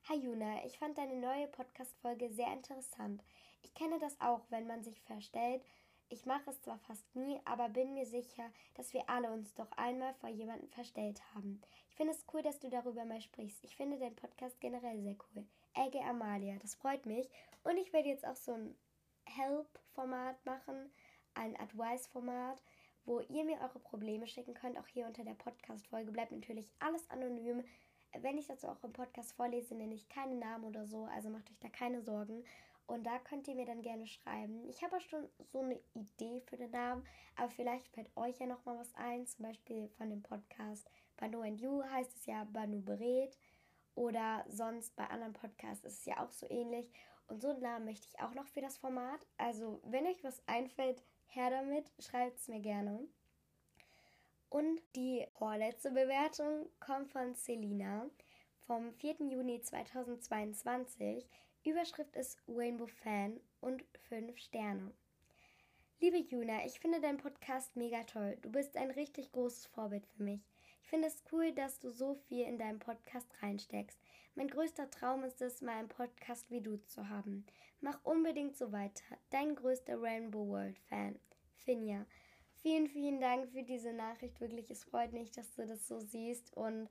Hi 0.08 0.14
Juna, 0.16 0.64
ich 0.64 0.78
fand 0.78 0.96
deine 0.96 1.16
neue 1.16 1.48
Podcast-Folge 1.48 2.30
sehr 2.30 2.52
interessant. 2.52 3.24
Ich 3.62 3.74
kenne 3.74 3.98
das 3.98 4.14
auch, 4.20 4.42
wenn 4.50 4.68
man 4.68 4.84
sich 4.84 5.00
verstellt. 5.00 5.64
Ich 6.08 6.24
mache 6.24 6.50
es 6.50 6.62
zwar 6.62 6.78
fast 6.78 7.16
nie, 7.16 7.40
aber 7.44 7.68
bin 7.68 7.94
mir 7.94 8.06
sicher, 8.06 8.48
dass 8.74 8.92
wir 8.94 9.10
alle 9.10 9.32
uns 9.32 9.54
doch 9.54 9.72
einmal 9.72 10.14
vor 10.14 10.28
jemandem 10.28 10.68
verstellt 10.68 11.20
haben. 11.34 11.60
Ich 11.90 11.96
finde 11.96 12.12
es 12.12 12.24
cool, 12.32 12.42
dass 12.42 12.60
du 12.60 12.70
darüber 12.70 13.04
mal 13.04 13.20
sprichst. 13.20 13.64
Ich 13.64 13.74
finde 13.74 13.98
deinen 13.98 14.14
Podcast 14.14 14.60
generell 14.60 15.02
sehr 15.02 15.16
cool. 15.34 15.44
Ege 15.74 16.00
Amalia, 16.04 16.54
das 16.60 16.76
freut 16.76 17.06
mich. 17.06 17.28
Und 17.64 17.76
ich 17.76 17.92
werde 17.92 18.08
jetzt 18.08 18.24
auch 18.24 18.36
so 18.36 18.52
ein 18.52 18.76
Help-Format 19.24 20.44
machen, 20.44 20.92
ein 21.34 21.58
Advice-Format, 21.58 22.62
wo 23.04 23.20
ihr 23.20 23.44
mir 23.44 23.60
eure 23.60 23.78
Probleme 23.80 24.26
schicken 24.26 24.54
könnt. 24.54 24.78
Auch 24.78 24.86
hier 24.86 25.06
unter 25.06 25.24
der 25.24 25.34
Podcast-Folge 25.34 26.12
bleibt 26.12 26.32
natürlich 26.32 26.70
alles 26.78 27.08
anonym. 27.10 27.64
Wenn 28.20 28.38
ich 28.38 28.46
dazu 28.46 28.68
auch 28.68 28.82
im 28.84 28.92
Podcast 28.92 29.32
vorlese, 29.32 29.74
nenne 29.74 29.94
ich 29.94 30.08
keinen 30.08 30.38
Namen 30.38 30.64
oder 30.64 30.86
so, 30.86 31.04
also 31.04 31.30
macht 31.30 31.50
euch 31.50 31.58
da 31.60 31.68
keine 31.68 32.02
Sorgen. 32.02 32.44
Und 32.86 33.04
da 33.04 33.18
könnt 33.20 33.48
ihr 33.48 33.54
mir 33.54 33.64
dann 33.64 33.80
gerne 33.80 34.06
schreiben. 34.06 34.68
Ich 34.68 34.82
habe 34.82 34.96
auch 34.96 35.00
schon 35.00 35.28
so 35.38 35.60
eine 35.60 35.80
Idee 35.94 36.42
für 36.42 36.56
den 36.56 36.70
Namen, 36.70 37.06
aber 37.36 37.48
vielleicht 37.48 37.88
fällt 37.88 38.14
euch 38.16 38.38
ja 38.38 38.46
noch 38.46 38.64
mal 38.64 38.76
was 38.76 38.94
ein. 38.96 39.26
Zum 39.26 39.46
Beispiel 39.46 39.88
von 39.96 40.10
dem 40.10 40.22
Podcast 40.22 40.90
Banu 41.16 41.40
and 41.40 41.60
You 41.60 41.82
heißt 41.84 42.14
es 42.16 42.26
ja 42.26 42.44
Banu 42.44 42.82
berät. 42.82 43.38
Oder 43.94 44.44
sonst 44.48 44.96
bei 44.96 45.06
anderen 45.06 45.32
Podcasts 45.32 45.84
ist 45.84 46.00
es 46.00 46.04
ja 46.06 46.24
auch 46.24 46.30
so 46.30 46.46
ähnlich. 46.50 46.90
Und 47.32 47.40
so 47.40 47.48
einen 47.48 47.62
Namen 47.62 47.86
möchte 47.86 48.06
ich 48.06 48.20
auch 48.20 48.34
noch 48.34 48.46
für 48.46 48.60
das 48.60 48.76
Format. 48.76 49.26
Also, 49.38 49.80
wenn 49.84 50.06
euch 50.06 50.22
was 50.22 50.46
einfällt, 50.46 51.02
her 51.28 51.48
damit, 51.48 51.90
schreibt 51.98 52.38
es 52.38 52.46
mir 52.46 52.60
gerne. 52.60 53.08
Und 54.50 54.82
die 54.94 55.26
vorletzte 55.38 55.92
Bewertung 55.92 56.68
kommt 56.78 57.10
von 57.10 57.34
Selina 57.34 58.04
vom 58.66 58.92
4. 58.92 59.14
Juni 59.30 59.62
2022. 59.62 61.26
Überschrift 61.64 62.14
ist 62.16 62.38
Rainbow 62.46 62.86
Fan 62.86 63.40
und 63.62 63.82
5 64.10 64.36
Sterne. 64.36 64.92
Liebe 66.00 66.18
Juna, 66.18 66.66
ich 66.66 66.80
finde 66.80 67.00
deinen 67.00 67.16
Podcast 67.16 67.76
mega 67.76 68.02
toll. 68.02 68.36
Du 68.42 68.52
bist 68.52 68.76
ein 68.76 68.90
richtig 68.90 69.32
großes 69.32 69.68
Vorbild 69.68 70.06
für 70.06 70.22
mich. 70.22 70.42
Ich 70.82 70.90
finde 70.90 71.08
es 71.08 71.24
cool, 71.32 71.52
dass 71.52 71.78
du 71.78 71.92
so 71.92 72.12
viel 72.12 72.44
in 72.44 72.58
deinen 72.58 72.78
Podcast 72.78 73.28
reinsteckst. 73.40 73.98
Mein 74.34 74.48
größter 74.48 74.90
Traum 74.90 75.24
ist 75.24 75.42
es, 75.42 75.60
mal 75.60 75.76
einen 75.76 75.88
Podcast 75.88 76.50
wie 76.50 76.62
du 76.62 76.78
zu 76.86 77.10
haben. 77.10 77.44
Mach 77.82 78.02
unbedingt 78.02 78.56
so 78.56 78.72
weiter. 78.72 79.04
Dein 79.28 79.54
größter 79.54 80.00
Rainbow 80.00 80.48
World 80.48 80.78
Fan. 80.88 81.18
Finja. 81.54 82.06
Vielen, 82.62 82.88
vielen 82.88 83.20
Dank 83.20 83.50
für 83.50 83.62
diese 83.62 83.92
Nachricht. 83.92 84.40
Wirklich, 84.40 84.70
es 84.70 84.84
freut 84.84 85.12
mich, 85.12 85.32
dass 85.32 85.54
du 85.54 85.66
das 85.66 85.86
so 85.86 86.00
siehst 86.00 86.56
und 86.56 86.88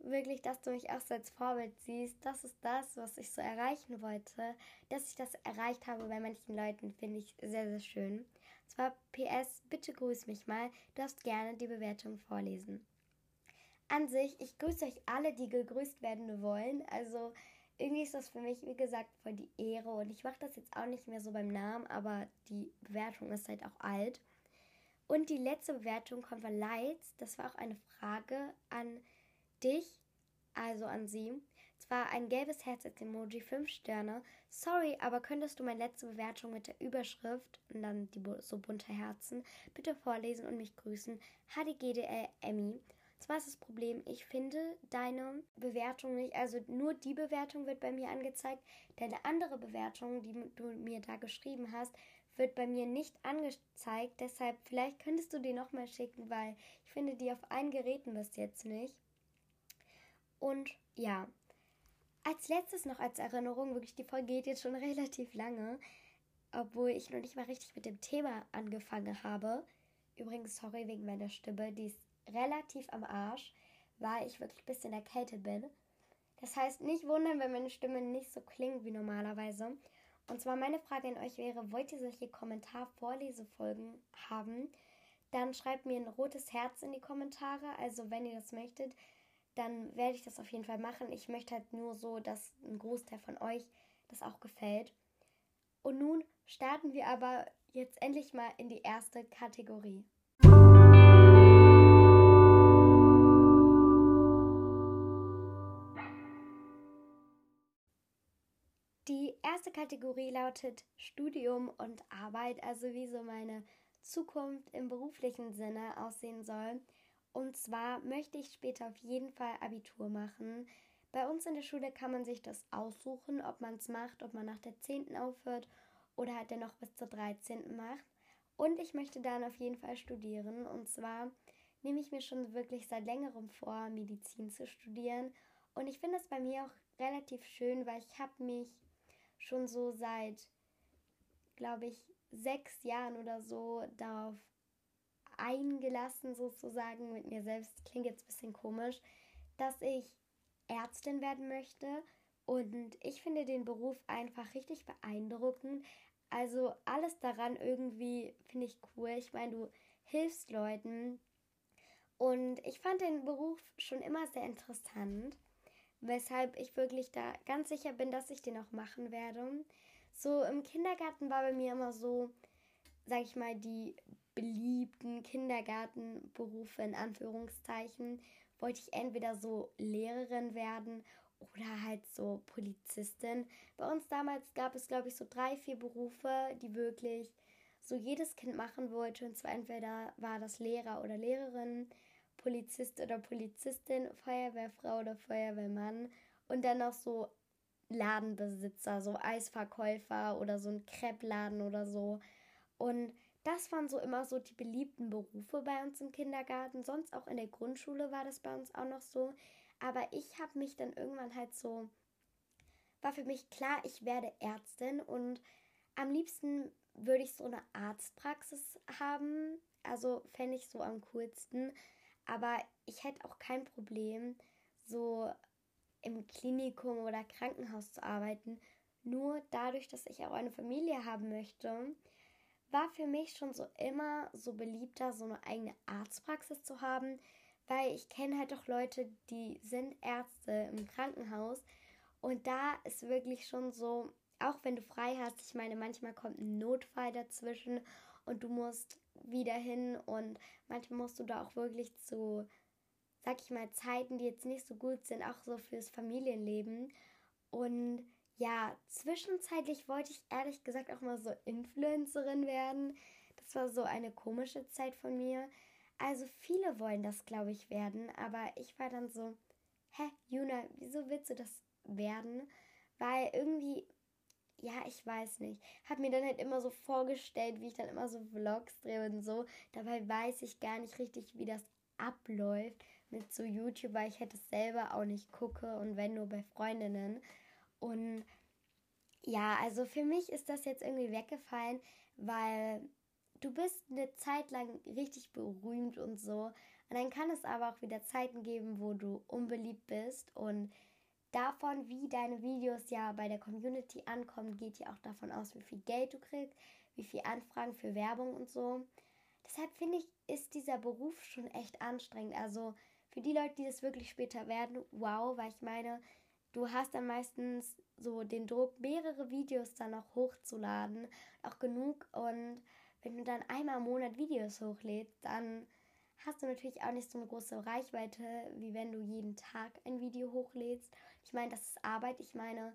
wirklich, 0.00 0.42
dass 0.42 0.60
du 0.60 0.70
mich 0.70 0.90
auch 0.90 1.00
so 1.00 1.14
als 1.14 1.30
Vorbild 1.30 1.78
siehst. 1.82 2.16
Das 2.24 2.42
ist 2.42 2.56
das, 2.62 2.96
was 2.96 3.16
ich 3.16 3.30
so 3.30 3.40
erreichen 3.40 4.02
wollte. 4.02 4.56
Dass 4.88 5.08
ich 5.08 5.14
das 5.14 5.34
erreicht 5.44 5.86
habe 5.86 6.08
bei 6.08 6.18
manchen 6.18 6.56
Leuten, 6.56 6.92
finde 6.94 7.20
ich 7.20 7.36
sehr, 7.40 7.68
sehr 7.68 7.80
schön. 7.80 8.26
Zwar 8.66 8.96
PS, 9.12 9.62
bitte 9.70 9.92
grüß 9.92 10.26
mich 10.26 10.48
mal. 10.48 10.68
Du 10.94 11.02
darfst 11.02 11.22
gerne 11.22 11.56
die 11.56 11.68
Bewertung 11.68 12.18
vorlesen. 12.18 12.84
An 13.92 14.08
sich, 14.08 14.40
ich 14.40 14.56
grüße 14.56 14.86
euch 14.86 15.02
alle, 15.04 15.34
die 15.34 15.50
gegrüßt 15.50 16.00
werden 16.00 16.40
wollen. 16.40 16.82
Also 16.90 17.34
irgendwie 17.76 18.04
ist 18.04 18.14
das 18.14 18.30
für 18.30 18.40
mich, 18.40 18.64
wie 18.64 18.74
gesagt, 18.74 19.10
voll 19.22 19.34
die 19.34 19.50
Ehre. 19.58 19.90
Und 19.90 20.10
ich 20.10 20.24
mache 20.24 20.38
das 20.40 20.56
jetzt 20.56 20.74
auch 20.74 20.86
nicht 20.86 21.08
mehr 21.08 21.20
so 21.20 21.30
beim 21.30 21.48
Namen, 21.48 21.86
aber 21.88 22.26
die 22.48 22.72
Bewertung 22.80 23.30
ist 23.30 23.48
halt 23.48 23.62
auch 23.62 23.78
alt. 23.80 24.18
Und 25.08 25.28
die 25.28 25.36
letzte 25.36 25.74
Bewertung 25.74 26.22
kommt 26.22 26.40
von 26.40 26.58
Lights. 26.58 27.14
Das 27.18 27.36
war 27.36 27.50
auch 27.50 27.54
eine 27.56 27.76
Frage 27.76 28.54
an 28.70 28.98
dich, 29.62 30.00
also 30.54 30.86
an 30.86 31.06
sie. 31.06 31.42
Zwar 31.76 32.08
ein 32.12 32.30
gelbes 32.30 32.64
Herz 32.64 32.86
als 32.86 32.98
Emoji, 32.98 33.42
5 33.42 33.68
Sterne. 33.68 34.22
Sorry, 34.48 34.96
aber 35.02 35.20
könntest 35.20 35.60
du 35.60 35.64
meine 35.64 35.84
letzte 35.84 36.06
Bewertung 36.06 36.52
mit 36.52 36.66
der 36.66 36.80
Überschrift 36.80 37.60
und 37.68 37.82
dann 37.82 38.10
die 38.12 38.22
so 38.38 38.56
bunte 38.56 38.90
Herzen 38.90 39.44
bitte 39.74 39.94
vorlesen 39.94 40.46
und 40.46 40.56
mich 40.56 40.74
grüßen? 40.76 41.20
HDGDL 41.48 42.28
Emmy. 42.40 42.80
Zwar 43.22 43.36
ist 43.36 43.46
das 43.46 43.56
Problem, 43.56 44.02
ich 44.04 44.24
finde 44.24 44.58
deine 44.90 45.44
Bewertung 45.54 46.16
nicht, 46.16 46.34
also 46.34 46.58
nur 46.66 46.92
die 46.92 47.14
Bewertung 47.14 47.66
wird 47.66 47.78
bei 47.78 47.92
mir 47.92 48.08
angezeigt. 48.08 48.64
Deine 48.96 49.24
andere 49.24 49.58
Bewertung, 49.58 50.24
die 50.24 50.50
du 50.56 50.64
mir 50.72 51.00
da 51.00 51.14
geschrieben 51.14 51.70
hast, 51.70 51.94
wird 52.36 52.56
bei 52.56 52.66
mir 52.66 52.84
nicht 52.84 53.14
angezeigt. 53.24 54.18
Deshalb, 54.18 54.58
vielleicht 54.64 54.98
könntest 54.98 55.32
du 55.32 55.38
die 55.38 55.52
nochmal 55.52 55.86
schicken, 55.86 56.28
weil 56.30 56.56
ich 56.84 56.90
finde 56.90 57.14
die 57.14 57.30
auf 57.30 57.38
allen 57.48 57.70
Geräten 57.70 58.12
bis 58.14 58.34
jetzt 58.34 58.64
nicht. 58.64 58.96
Und 60.40 60.68
ja, 60.96 61.28
als 62.24 62.48
letztes 62.48 62.86
noch 62.86 62.98
als 62.98 63.20
Erinnerung, 63.20 63.74
wirklich, 63.74 63.94
die 63.94 64.02
Folge 64.02 64.26
geht 64.26 64.48
jetzt 64.48 64.62
schon 64.62 64.74
relativ 64.90 65.32
lange, 65.34 65.78
obwohl 66.50 66.90
ich 66.90 67.10
noch 67.10 67.20
nicht 67.20 67.36
mal 67.36 67.44
richtig 67.44 67.76
mit 67.76 67.84
dem 67.84 68.00
Thema 68.00 68.44
angefangen 68.50 69.22
habe. 69.22 69.64
Übrigens, 70.16 70.56
sorry 70.56 70.88
wegen 70.88 71.04
meiner 71.04 71.28
Stimme, 71.28 71.70
die 71.70 71.86
ist 71.86 72.00
relativ 72.28 72.86
am 72.92 73.04
Arsch, 73.04 73.52
weil 73.98 74.26
ich 74.26 74.40
wirklich 74.40 74.62
ein 74.62 74.66
bisschen 74.66 74.92
erkältet 74.92 75.42
bin. 75.42 75.70
Das 76.40 76.56
heißt, 76.56 76.80
nicht 76.80 77.06
wundern, 77.06 77.38
wenn 77.38 77.52
meine 77.52 77.70
Stimme 77.70 78.00
nicht 78.00 78.32
so 78.32 78.40
klingt 78.40 78.84
wie 78.84 78.90
normalerweise. 78.90 79.76
Und 80.26 80.40
zwar 80.40 80.56
meine 80.56 80.78
Frage 80.78 81.08
an 81.08 81.18
euch 81.18 81.36
wäre, 81.36 81.70
wollt 81.70 81.92
ihr 81.92 81.98
solche 81.98 82.28
Kommentar-Vorlesefolgen 82.28 84.02
haben? 84.28 84.70
Dann 85.30 85.54
schreibt 85.54 85.86
mir 85.86 85.96
ein 85.96 86.08
rotes 86.08 86.52
Herz 86.52 86.82
in 86.82 86.92
die 86.92 87.00
Kommentare. 87.00 87.66
Also 87.78 88.10
wenn 88.10 88.26
ihr 88.26 88.34
das 88.34 88.52
möchtet, 88.52 88.94
dann 89.54 89.94
werde 89.96 90.14
ich 90.14 90.24
das 90.24 90.40
auf 90.40 90.48
jeden 90.48 90.64
Fall 90.64 90.78
machen. 90.78 91.12
Ich 91.12 91.28
möchte 91.28 91.54
halt 91.54 91.72
nur 91.72 91.94
so, 91.94 92.18
dass 92.18 92.52
ein 92.64 92.78
Großteil 92.78 93.18
von 93.20 93.38
euch 93.38 93.66
das 94.08 94.22
auch 94.22 94.40
gefällt. 94.40 94.92
Und 95.82 95.98
nun 95.98 96.24
starten 96.46 96.92
wir 96.92 97.06
aber 97.06 97.46
jetzt 97.72 98.00
endlich 98.02 98.32
mal 98.32 98.50
in 98.56 98.68
die 98.68 98.82
erste 98.82 99.24
Kategorie. 99.24 100.04
Erste 109.52 109.70
Kategorie 109.70 110.30
lautet 110.30 110.82
Studium 110.96 111.68
und 111.76 112.02
Arbeit, 112.08 112.64
also 112.64 112.94
wie 112.94 113.06
so 113.06 113.22
meine 113.22 113.62
Zukunft 114.00 114.70
im 114.72 114.88
beruflichen 114.88 115.52
Sinne 115.52 115.94
aussehen 115.98 116.42
soll. 116.42 116.80
Und 117.34 117.54
zwar 117.58 117.98
möchte 118.00 118.38
ich 118.38 118.54
später 118.54 118.86
auf 118.86 118.96
jeden 118.96 119.30
Fall 119.30 119.54
Abitur 119.60 120.08
machen. 120.08 120.66
Bei 121.12 121.28
uns 121.28 121.44
in 121.44 121.54
der 121.54 121.60
Schule 121.60 121.92
kann 121.92 122.12
man 122.12 122.24
sich 122.24 122.40
das 122.40 122.64
aussuchen, 122.70 123.42
ob 123.42 123.60
man 123.60 123.74
es 123.74 123.88
macht, 123.88 124.22
ob 124.22 124.32
man 124.32 124.46
nach 124.46 124.58
der 124.60 124.78
10. 124.80 125.18
aufhört 125.18 125.68
oder 126.16 126.34
halt 126.34 126.50
dennoch 126.50 126.72
bis 126.74 126.94
zur 126.96 127.08
13. 127.08 127.76
macht. 127.76 128.06
Und 128.56 128.80
ich 128.80 128.94
möchte 128.94 129.20
dann 129.20 129.44
auf 129.44 129.56
jeden 129.56 129.76
Fall 129.76 129.98
studieren. 129.98 130.66
Und 130.66 130.88
zwar 130.88 131.30
nehme 131.82 132.00
ich 132.00 132.10
mir 132.10 132.22
schon 132.22 132.54
wirklich 132.54 132.88
seit 132.88 133.04
längerem 133.04 133.50
vor, 133.50 133.90
Medizin 133.90 134.50
zu 134.50 134.66
studieren. 134.66 135.34
Und 135.74 135.88
ich 135.88 135.98
finde 135.98 136.16
es 136.16 136.24
bei 136.24 136.40
mir 136.40 136.64
auch 136.64 137.00
relativ 137.00 137.44
schön, 137.44 137.84
weil 137.84 138.00
ich 138.00 138.18
habe 138.18 138.32
mich 138.42 138.74
schon 139.42 139.66
so 139.66 139.92
seit, 139.92 140.48
glaube 141.56 141.86
ich, 141.86 142.04
sechs 142.30 142.82
Jahren 142.82 143.16
oder 143.16 143.40
so 143.42 143.84
darauf 143.96 144.34
eingelassen, 145.36 146.34
sozusagen 146.34 147.12
mit 147.12 147.26
mir 147.26 147.42
selbst. 147.42 147.84
Klingt 147.84 148.06
jetzt 148.06 148.24
ein 148.24 148.26
bisschen 148.26 148.52
komisch, 148.52 149.00
dass 149.56 149.80
ich 149.82 150.10
Ärztin 150.68 151.20
werden 151.20 151.48
möchte. 151.48 151.86
Und 152.44 152.96
ich 153.00 153.22
finde 153.22 153.44
den 153.44 153.64
Beruf 153.64 153.98
einfach 154.06 154.54
richtig 154.54 154.84
beeindruckend. 154.86 155.84
Also 156.30 156.72
alles 156.84 157.18
daran 157.20 157.56
irgendwie 157.56 158.34
finde 158.46 158.66
ich 158.66 158.78
cool. 158.96 159.10
Ich 159.10 159.32
meine, 159.32 159.52
du 159.52 159.70
hilfst 160.04 160.50
Leuten. 160.50 161.20
Und 162.18 162.64
ich 162.64 162.80
fand 162.80 163.00
den 163.00 163.24
Beruf 163.24 163.60
schon 163.78 164.00
immer 164.00 164.26
sehr 164.28 164.44
interessant, 164.44 165.36
weshalb 166.02 166.56
ich 166.58 166.76
wirklich 166.76 167.10
da 167.10 167.32
ganz 167.46 167.70
sicher 167.70 167.92
bin, 167.92 168.10
dass 168.12 168.30
ich 168.30 168.42
den 168.42 168.58
auch 168.58 168.70
machen 168.72 169.10
werde. 169.10 169.64
So 170.12 170.42
im 170.42 170.62
Kindergarten 170.62 171.30
war 171.30 171.42
bei 171.42 171.52
mir 171.52 171.72
immer 171.72 171.92
so, 171.92 172.30
sag 173.06 173.22
ich 173.22 173.36
mal, 173.36 173.54
die 173.54 173.96
beliebten 174.34 175.22
Kindergartenberufe 175.22 176.82
in 176.82 176.94
Anführungszeichen 176.94 178.20
wollte 178.58 178.80
ich 178.80 178.92
entweder 178.92 179.34
so 179.34 179.72
Lehrerin 179.78 180.54
werden 180.54 181.04
oder 181.40 181.82
halt 181.82 182.06
so 182.06 182.42
Polizistin. 182.46 183.46
Bei 183.76 183.90
uns 183.90 184.06
damals 184.08 184.44
gab 184.54 184.74
es, 184.74 184.86
glaube 184.86 185.08
ich, 185.08 185.16
so 185.16 185.26
drei, 185.28 185.56
vier 185.56 185.76
Berufe, 185.76 186.30
die 186.62 186.74
wirklich 186.74 187.34
so 187.80 187.96
jedes 187.96 188.36
Kind 188.36 188.56
machen 188.56 188.90
wollte. 188.92 189.24
Und 189.24 189.36
zwar 189.36 189.52
entweder 189.52 190.12
war 190.16 190.38
das 190.38 190.60
Lehrer 190.60 191.02
oder 191.02 191.18
Lehrerin, 191.18 191.90
Polizist 192.42 193.00
oder 193.00 193.18
Polizistin, 193.18 194.08
Feuerwehrfrau 194.24 195.00
oder 195.00 195.16
Feuerwehrmann 195.16 196.10
und 196.48 196.62
dann 196.64 196.78
noch 196.78 196.92
so 196.92 197.28
Ladenbesitzer, 197.88 199.00
so 199.00 199.16
Eisverkäufer 199.20 200.38
oder 200.40 200.58
so 200.58 200.70
ein 200.70 200.86
Kreppladen 200.86 201.62
oder 201.62 201.86
so. 201.86 202.20
Und 202.78 203.12
das 203.44 203.70
waren 203.72 203.88
so 203.88 203.98
immer 203.98 204.24
so 204.24 204.38
die 204.38 204.54
beliebten 204.54 205.10
Berufe 205.10 205.62
bei 205.62 205.82
uns 205.82 206.00
im 206.00 206.12
Kindergarten. 206.12 206.84
Sonst 206.84 207.14
auch 207.14 207.26
in 207.26 207.36
der 207.36 207.48
Grundschule 207.48 208.10
war 208.10 208.24
das 208.24 208.40
bei 208.40 208.54
uns 208.54 208.74
auch 208.74 208.88
noch 208.88 209.00
so. 209.00 209.34
Aber 209.80 210.06
ich 210.12 210.38
habe 210.38 210.58
mich 210.58 210.76
dann 210.76 210.92
irgendwann 210.92 211.34
halt 211.34 211.54
so, 211.54 211.88
war 213.00 213.12
für 213.12 213.24
mich 213.24 213.50
klar, 213.50 213.80
ich 213.84 214.04
werde 214.04 214.32
Ärztin 214.40 215.00
und 215.00 215.40
am 215.96 216.12
liebsten 216.12 216.70
würde 216.94 217.24
ich 217.24 217.34
so 217.34 217.44
eine 217.44 217.60
Arztpraxis 217.72 218.78
haben. 218.98 219.58
Also 219.82 220.22
fände 220.34 220.56
ich 220.56 220.68
so 220.68 220.80
am 220.82 221.00
coolsten. 221.12 221.72
Aber 222.32 222.56
ich 222.86 223.04
hätte 223.04 223.22
auch 223.26 223.38
kein 223.38 223.66
Problem, 223.66 224.36
so 224.84 225.30
im 226.00 226.26
Klinikum 226.28 226.96
oder 226.96 227.24
Krankenhaus 227.24 227.92
zu 227.92 228.02
arbeiten. 228.02 228.58
Nur 229.02 229.42
dadurch, 229.50 229.88
dass 229.88 230.06
ich 230.06 230.24
auch 230.24 230.32
eine 230.32 230.50
Familie 230.50 231.04
haben 231.04 231.28
möchte, 231.28 231.94
war 232.70 232.88
für 232.92 233.06
mich 233.06 233.36
schon 233.36 233.52
so 233.52 233.66
immer 233.76 234.30
so 234.32 234.54
beliebter, 234.54 235.12
so 235.12 235.26
eine 235.26 235.44
eigene 235.46 235.74
Arztpraxis 235.84 236.62
zu 236.62 236.80
haben, 236.80 237.20
weil 237.66 237.94
ich 237.94 238.08
kenne 238.08 238.38
halt 238.38 238.54
auch 238.54 238.66
Leute, 238.66 239.12
die 239.28 239.60
sind 239.62 239.94
Ärzte 240.00 240.70
im 240.74 240.86
Krankenhaus 240.86 241.62
und 242.22 242.46
da 242.46 242.76
ist 242.84 243.06
wirklich 243.06 243.46
schon 243.46 243.72
so, 243.72 244.10
auch 244.38 244.58
wenn 244.62 244.76
du 244.76 244.82
frei 244.82 245.16
hast, 245.18 245.38
ich 245.42 245.54
meine, 245.54 245.76
manchmal 245.76 246.14
kommt 246.14 246.40
ein 246.40 246.56
Notfall 246.56 247.12
dazwischen 247.12 247.82
und 248.24 248.42
du 248.42 248.48
musst 248.48 249.01
wieder 249.24 249.54
hin 249.54 249.96
und 250.06 250.38
manchmal 250.68 250.98
musst 251.00 251.18
du 251.18 251.24
da 251.24 251.42
auch 251.42 251.54
wirklich 251.56 251.96
zu, 251.96 252.48
sag 253.24 253.40
ich 253.40 253.50
mal, 253.50 253.70
Zeiten, 253.72 254.18
die 254.18 254.24
jetzt 254.24 254.44
nicht 254.44 254.66
so 254.66 254.74
gut 254.74 255.04
sind, 255.04 255.22
auch 255.22 255.38
so 255.38 255.58
fürs 255.58 255.90
Familienleben 255.90 256.92
und 257.50 258.04
ja, 258.36 258.76
zwischenzeitlich 258.88 259.88
wollte 259.88 260.10
ich 260.10 260.24
ehrlich 260.30 260.64
gesagt 260.64 260.90
auch 260.90 261.00
mal 261.00 261.18
so 261.18 261.32
Influencerin 261.44 262.46
werden. 262.46 262.96
Das 263.36 263.54
war 263.54 263.68
so 263.68 263.82
eine 263.82 264.10
komische 264.10 264.66
Zeit 264.68 264.96
von 264.96 265.16
mir. 265.16 265.48
Also 265.98 266.26
viele 266.40 266.80
wollen 266.80 267.02
das, 267.02 267.24
glaube 267.24 267.52
ich, 267.52 267.70
werden, 267.70 268.10
aber 268.16 268.50
ich 268.56 268.76
war 268.78 268.90
dann 268.90 269.08
so, 269.08 269.36
hä, 269.92 270.02
Juna, 270.26 270.64
wieso 270.78 271.08
willst 271.08 271.30
du 271.30 271.36
das 271.36 271.62
werden? 271.84 272.48
Weil 272.98 273.30
irgendwie, 273.32 273.86
ja, 274.62 274.72
ich 274.86 275.04
weiß 275.04 275.40
nicht. 275.40 275.60
Hab 275.88 275.98
mir 275.98 276.10
dann 276.10 276.24
halt 276.24 276.38
immer 276.38 276.60
so 276.60 276.70
vorgestellt, 276.70 277.60
wie 277.60 277.66
ich 277.66 277.74
dann 277.74 277.88
immer 277.88 278.08
so 278.08 278.20
Vlogs 278.32 278.80
drehe 278.80 279.04
und 279.04 279.22
so. 279.22 279.44
Dabei 279.72 280.08
weiß 280.08 280.42
ich 280.42 280.60
gar 280.60 280.78
nicht 280.78 280.98
richtig, 281.00 281.36
wie 281.36 281.44
das 281.44 281.64
abläuft 281.98 282.84
mit 283.10 283.32
so 283.32 283.42
YouTube, 283.42 283.92
weil 283.92 284.08
ich 284.08 284.20
hätte 284.20 284.36
es 284.36 284.48
selber 284.48 284.94
auch 284.94 285.04
nicht 285.04 285.30
gucke 285.32 285.76
und 285.76 285.96
wenn 285.96 286.14
nur 286.14 286.26
bei 286.26 286.44
Freundinnen. 286.54 287.20
Und 287.80 288.24
ja, 289.24 289.58
also 289.60 289.84
für 289.84 290.04
mich 290.04 290.30
ist 290.30 290.48
das 290.48 290.64
jetzt 290.64 290.82
irgendwie 290.82 291.10
weggefallen, 291.10 291.80
weil 292.16 292.82
du 293.40 293.52
bist 293.52 293.82
eine 293.90 294.14
Zeit 294.14 294.50
lang 294.52 294.80
richtig 294.86 295.32
berühmt 295.32 295.98
und 295.98 296.20
so. 296.20 296.52
Und 296.88 296.96
dann 296.96 297.10
kann 297.10 297.30
es 297.30 297.44
aber 297.44 297.70
auch 297.70 297.82
wieder 297.82 298.02
Zeiten 298.04 298.42
geben, 298.42 298.78
wo 298.78 298.94
du 298.94 299.24
unbeliebt 299.26 299.86
bist. 299.88 300.30
Und 300.36 300.72
davon, 301.32 301.88
wie 301.88 302.08
deine 302.08 302.40
Videos 302.42 302.90
ja 302.90 303.12
bei 303.12 303.28
der 303.28 303.38
Community 303.38 304.02
ankommen, 304.06 304.56
geht 304.56 304.78
ja 304.78 304.92
auch 304.92 304.98
davon 305.00 305.32
aus, 305.32 305.54
wie 305.54 305.62
viel 305.62 305.80
Geld 305.80 306.12
du 306.12 306.18
kriegst, 306.18 306.56
wie 306.94 307.04
viel 307.04 307.20
Anfragen 307.24 307.74
für 307.74 307.94
Werbung 307.94 308.34
und 308.34 308.48
so. 308.48 308.86
Deshalb 309.44 309.72
finde 309.74 309.98
ich, 309.98 310.08
ist 310.26 310.54
dieser 310.54 310.78
Beruf 310.78 311.22
schon 311.24 311.46
echt 311.48 311.80
anstrengend. 311.82 312.34
Also 312.36 312.74
für 313.10 313.20
die 313.20 313.32
Leute, 313.32 313.54
die 313.56 313.64
das 313.64 313.82
wirklich 313.82 314.10
später 314.10 314.46
werden, 314.46 314.84
wow, 314.92 315.36
weil 315.36 315.48
ich 315.48 315.60
meine, 315.60 316.00
du 316.52 316.70
hast 316.70 316.94
dann 316.94 317.06
meistens 317.06 317.76
so 317.96 318.22
den 318.22 318.46
Druck, 318.46 318.78
mehrere 318.80 319.30
Videos 319.30 319.74
dann 319.74 319.90
noch 319.90 320.14
hochzuladen, 320.14 321.08
auch 321.42 321.58
genug. 321.58 322.08
Und 322.12 322.62
wenn 323.02 323.16
du 323.16 323.24
dann 323.24 323.42
einmal 323.48 323.78
im 323.78 323.84
Monat 323.84 324.16
Videos 324.16 324.60
hochlädst, 324.60 325.22
dann 325.22 325.66
hast 326.26 326.42
du 326.42 326.46
natürlich 326.46 326.82
auch 326.82 326.92
nicht 326.92 327.10
so 327.10 327.18
eine 327.18 327.28
große 327.28 327.64
Reichweite, 327.66 328.22
wie 328.56 328.74
wenn 328.74 328.92
du 328.92 328.98
jeden 328.98 329.36
Tag 329.36 329.70
ein 329.84 330.00
Video 330.00 330.32
hochlädst. 330.32 330.92
Ich 331.24 331.32
meine, 331.32 331.50
das 331.50 331.62
ist 331.62 331.84
Arbeit. 331.84 332.20
Ich 332.20 332.34
meine, 332.34 332.74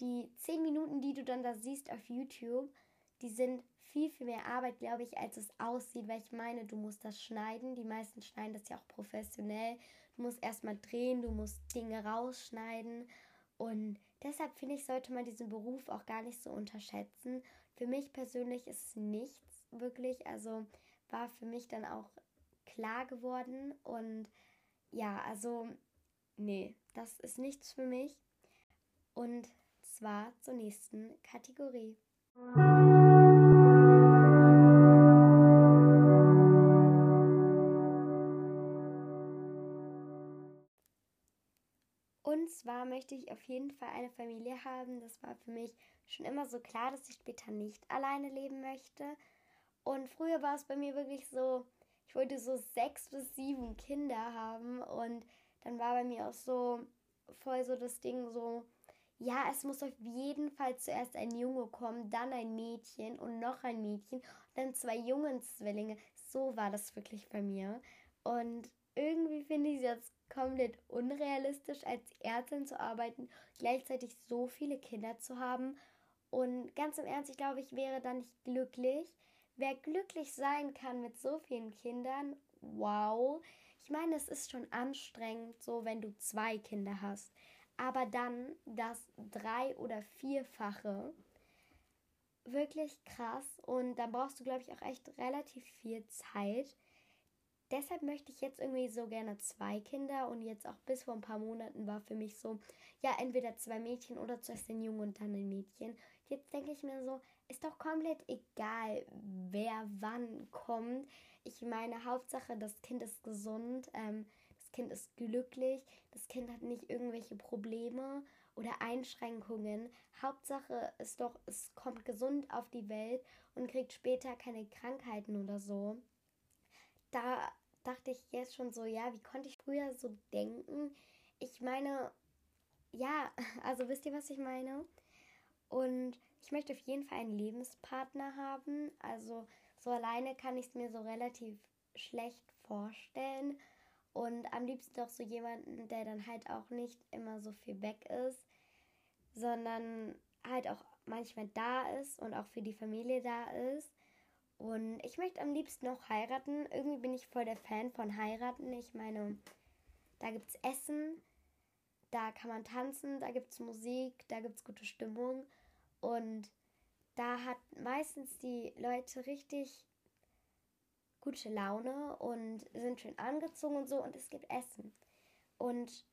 die 0.00 0.30
10 0.38 0.62
Minuten, 0.62 1.00
die 1.00 1.14
du 1.14 1.24
dann 1.24 1.42
da 1.42 1.54
siehst 1.54 1.90
auf 1.90 2.08
YouTube, 2.08 2.72
die 3.20 3.30
sind 3.30 3.62
viel, 3.90 4.10
viel 4.10 4.26
mehr 4.26 4.46
Arbeit, 4.46 4.78
glaube 4.78 5.02
ich, 5.02 5.16
als 5.18 5.36
es 5.36 5.48
aussieht, 5.58 6.08
weil 6.08 6.18
ich 6.18 6.32
meine, 6.32 6.66
du 6.66 6.76
musst 6.76 7.04
das 7.04 7.20
schneiden. 7.20 7.74
Die 7.74 7.84
meisten 7.84 8.22
schneiden 8.22 8.52
das 8.52 8.68
ja 8.68 8.76
auch 8.76 8.88
professionell. 8.88 9.78
Du 10.16 10.22
musst 10.22 10.42
erstmal 10.42 10.78
drehen, 10.78 11.22
du 11.22 11.30
musst 11.30 11.74
Dinge 11.74 12.04
rausschneiden. 12.04 13.08
Und 13.56 13.98
deshalb 14.22 14.54
finde 14.54 14.76
ich, 14.76 14.84
sollte 14.84 15.12
man 15.12 15.24
diesen 15.24 15.48
Beruf 15.48 15.88
auch 15.88 16.06
gar 16.06 16.22
nicht 16.22 16.42
so 16.42 16.50
unterschätzen. 16.50 17.42
Für 17.74 17.86
mich 17.86 18.12
persönlich 18.12 18.66
ist 18.66 18.88
es 18.88 18.96
nichts 18.96 19.66
wirklich. 19.70 20.26
Also 20.26 20.66
war 21.10 21.28
für 21.28 21.46
mich 21.46 21.68
dann 21.68 21.84
auch 21.84 22.10
klar 22.78 23.06
geworden. 23.06 23.74
Und 23.82 24.28
ja, 24.92 25.20
also 25.22 25.68
nee, 26.36 26.76
das 26.94 27.18
ist 27.20 27.38
nichts 27.38 27.72
für 27.72 27.86
mich. 27.86 28.16
Und 29.14 29.48
zwar 29.82 30.32
zur 30.40 30.54
nächsten 30.54 31.20
Kategorie. 31.24 31.96
Und 42.22 42.48
zwar 42.50 42.84
möchte 42.84 43.16
ich 43.16 43.32
auf 43.32 43.42
jeden 43.42 43.72
Fall 43.72 43.88
eine 43.88 44.10
Familie 44.10 44.64
haben. 44.64 45.00
Das 45.00 45.20
war 45.24 45.34
für 45.34 45.50
mich 45.50 45.74
schon 46.06 46.26
immer 46.26 46.46
so 46.46 46.60
klar, 46.60 46.92
dass 46.92 47.08
ich 47.08 47.16
später 47.16 47.50
nicht 47.50 47.90
alleine 47.90 48.28
leben 48.28 48.60
möchte. 48.60 49.16
Und 49.82 50.08
früher 50.10 50.40
war 50.42 50.54
es 50.54 50.64
bei 50.64 50.76
mir 50.76 50.94
wirklich 50.94 51.26
so, 51.28 51.66
ich 52.08 52.14
wollte 52.14 52.38
so 52.38 52.56
sechs 52.56 53.08
bis 53.10 53.34
sieben 53.36 53.76
Kinder 53.76 54.16
haben. 54.16 54.82
Und 54.82 55.26
dann 55.62 55.78
war 55.78 55.94
bei 55.94 56.04
mir 56.04 56.28
auch 56.28 56.32
so 56.32 56.80
voll 57.40 57.62
so 57.64 57.76
das 57.76 58.00
Ding 58.00 58.26
so, 58.30 58.64
ja, 59.18 59.46
es 59.50 59.62
muss 59.64 59.82
auf 59.82 59.92
jeden 59.98 60.50
Fall 60.50 60.76
zuerst 60.78 61.16
ein 61.16 61.36
Junge 61.36 61.66
kommen, 61.66 62.10
dann 62.10 62.32
ein 62.32 62.54
Mädchen 62.54 63.18
und 63.18 63.40
noch 63.40 63.62
ein 63.62 63.82
Mädchen 63.82 64.20
und 64.20 64.26
dann 64.54 64.74
zwei 64.74 64.96
Jungenzwillinge. 64.96 65.98
So 66.30 66.56
war 66.56 66.70
das 66.70 66.96
wirklich 66.96 67.28
bei 67.28 67.42
mir. 67.42 67.80
Und 68.22 68.70
irgendwie 68.94 69.42
finde 69.42 69.70
ich 69.70 69.76
es 69.76 69.82
jetzt 69.82 70.12
komplett 70.30 70.78
unrealistisch, 70.88 71.84
als 71.84 72.02
Ärztin 72.20 72.66
zu 72.66 72.78
arbeiten, 72.80 73.28
gleichzeitig 73.58 74.16
so 74.28 74.46
viele 74.46 74.78
Kinder 74.78 75.18
zu 75.18 75.38
haben. 75.38 75.76
Und 76.30 76.74
ganz 76.74 76.98
im 76.98 77.06
Ernst, 77.06 77.30
ich 77.30 77.36
glaube, 77.36 77.60
ich 77.60 77.74
wäre 77.74 78.00
da 78.00 78.14
nicht 78.14 78.32
glücklich. 78.44 79.14
Wer 79.58 79.74
glücklich 79.74 80.32
sein 80.32 80.72
kann 80.72 81.02
mit 81.02 81.18
so 81.18 81.38
vielen 81.40 81.74
Kindern, 81.74 82.36
wow. 82.60 83.42
Ich 83.82 83.90
meine, 83.90 84.14
es 84.14 84.28
ist 84.28 84.50
schon 84.50 84.70
anstrengend, 84.72 85.60
so 85.60 85.84
wenn 85.84 86.00
du 86.00 86.16
zwei 86.16 86.58
Kinder 86.58 87.02
hast. 87.02 87.32
Aber 87.76 88.06
dann 88.06 88.52
das 88.64 89.06
drei- 89.16 89.76
oder 89.76 90.02
vierfache, 90.02 91.12
wirklich 92.44 93.04
krass. 93.04 93.60
Und 93.66 93.96
dann 93.96 94.12
brauchst 94.12 94.40
du, 94.40 94.44
glaube 94.44 94.62
ich, 94.62 94.72
auch 94.72 94.82
echt 94.82 95.08
relativ 95.18 95.64
viel 95.82 96.06
Zeit 96.06 96.76
deshalb 97.70 98.02
möchte 98.02 98.32
ich 98.32 98.40
jetzt 98.40 98.60
irgendwie 98.60 98.88
so 98.88 99.06
gerne 99.06 99.36
zwei 99.38 99.80
Kinder 99.80 100.28
und 100.28 100.42
jetzt 100.42 100.66
auch 100.66 100.78
bis 100.86 101.02
vor 101.02 101.14
ein 101.14 101.20
paar 101.20 101.38
Monaten 101.38 101.86
war 101.86 102.00
für 102.00 102.14
mich 102.14 102.38
so, 102.38 102.60
ja, 103.00 103.14
entweder 103.18 103.56
zwei 103.56 103.78
Mädchen 103.78 104.18
oder 104.18 104.40
zuerst 104.40 104.68
ein 104.70 104.82
Junge 104.82 105.02
und 105.02 105.20
dann 105.20 105.34
ein 105.34 105.48
Mädchen. 105.48 105.96
Jetzt 106.28 106.52
denke 106.52 106.72
ich 106.72 106.82
mir 106.82 107.04
so, 107.04 107.20
ist 107.48 107.64
doch 107.64 107.78
komplett 107.78 108.22
egal, 108.28 109.04
wer 109.50 109.88
wann 110.00 110.50
kommt. 110.50 111.08
Ich 111.44 111.62
meine, 111.62 112.04
Hauptsache, 112.04 112.56
das 112.56 112.80
Kind 112.82 113.02
ist 113.02 113.22
gesund, 113.22 113.90
ähm, 113.94 114.26
das 114.58 114.70
Kind 114.72 114.92
ist 114.92 115.16
glücklich, 115.16 115.82
das 116.10 116.28
Kind 116.28 116.50
hat 116.50 116.62
nicht 116.62 116.90
irgendwelche 116.90 117.36
Probleme 117.36 118.22
oder 118.54 118.80
Einschränkungen. 118.80 119.88
Hauptsache 120.20 120.92
ist 120.98 121.20
doch, 121.20 121.38
es 121.46 121.74
kommt 121.74 122.04
gesund 122.04 122.52
auf 122.52 122.68
die 122.70 122.88
Welt 122.88 123.22
und 123.54 123.70
kriegt 123.70 123.92
später 123.92 124.36
keine 124.36 124.66
Krankheiten 124.66 125.36
oder 125.36 125.58
so 125.58 126.02
da 127.10 127.40
dachte 127.84 128.10
ich 128.10 128.30
jetzt 128.32 128.54
schon 128.54 128.72
so, 128.72 128.84
ja, 128.84 129.12
wie 129.14 129.22
konnte 129.22 129.48
ich 129.48 129.56
früher 129.56 129.92
so 129.94 130.16
denken? 130.32 130.94
Ich 131.38 131.60
meine, 131.60 132.10
ja, 132.92 133.30
also 133.62 133.88
wisst 133.88 134.06
ihr, 134.06 134.12
was 134.12 134.30
ich 134.30 134.38
meine? 134.38 134.84
Und 135.68 136.18
ich 136.40 136.52
möchte 136.52 136.72
auf 136.72 136.78
jeden 136.80 137.04
Fall 137.04 137.18
einen 137.18 137.38
Lebenspartner 137.38 138.36
haben. 138.36 138.90
Also 139.00 139.46
so 139.78 139.90
alleine 139.90 140.34
kann 140.34 140.56
ich 140.56 140.66
es 140.66 140.74
mir 140.74 140.90
so 140.90 141.00
relativ 141.00 141.58
schlecht 141.94 142.44
vorstellen. 142.66 143.58
Und 144.12 144.52
am 144.52 144.66
liebsten 144.66 144.94
doch 144.94 145.08
so 145.08 145.22
jemanden, 145.22 145.88
der 145.88 146.04
dann 146.04 146.26
halt 146.26 146.48
auch 146.50 146.68
nicht 146.70 147.00
immer 147.10 147.40
so 147.40 147.52
viel 147.52 147.80
weg 147.82 148.04
ist, 148.26 148.48
sondern 149.34 150.14
halt 150.48 150.68
auch 150.68 150.84
manchmal 151.06 151.48
da 151.54 151.88
ist 152.00 152.18
und 152.18 152.34
auch 152.34 152.46
für 152.46 152.62
die 152.62 152.72
Familie 152.72 153.22
da 153.22 153.50
ist. 153.76 153.92
Und 154.56 154.98
ich 155.04 155.18
möchte 155.18 155.40
am 155.40 155.54
liebsten 155.54 155.86
noch 155.86 156.08
heiraten. 156.08 156.66
Irgendwie 156.72 156.98
bin 156.98 157.14
ich 157.14 157.28
voll 157.28 157.44
der 157.44 157.56
Fan 157.56 157.92
von 157.92 158.16
heiraten. 158.16 158.72
Ich 158.72 158.92
meine, 158.92 159.38
da 160.18 160.30
gibt 160.30 160.48
es 160.48 160.56
Essen, 160.62 161.22
da 162.10 162.32
kann 162.32 162.50
man 162.50 162.64
tanzen, 162.64 163.20
da 163.20 163.30
gibt 163.30 163.52
es 163.52 163.60
Musik, 163.60 164.24
da 164.28 164.40
gibt 164.40 164.56
es 164.56 164.64
gute 164.64 164.84
Stimmung. 164.84 165.46
Und 166.00 166.50
da 167.14 167.44
hat 167.44 167.58
meistens 167.76 168.38
die 168.38 168.72
Leute 168.76 169.26
richtig 169.26 169.84
gute 171.20 171.48
Laune 171.48 172.16
und 172.16 172.64
sind 172.72 173.00
schön 173.00 173.18
angezogen 173.18 173.76
und 173.76 173.88
so. 173.88 174.02
Und 174.02 174.14
es 174.16 174.30
gibt 174.30 174.48
Essen. 174.50 174.92
Und 175.58 176.06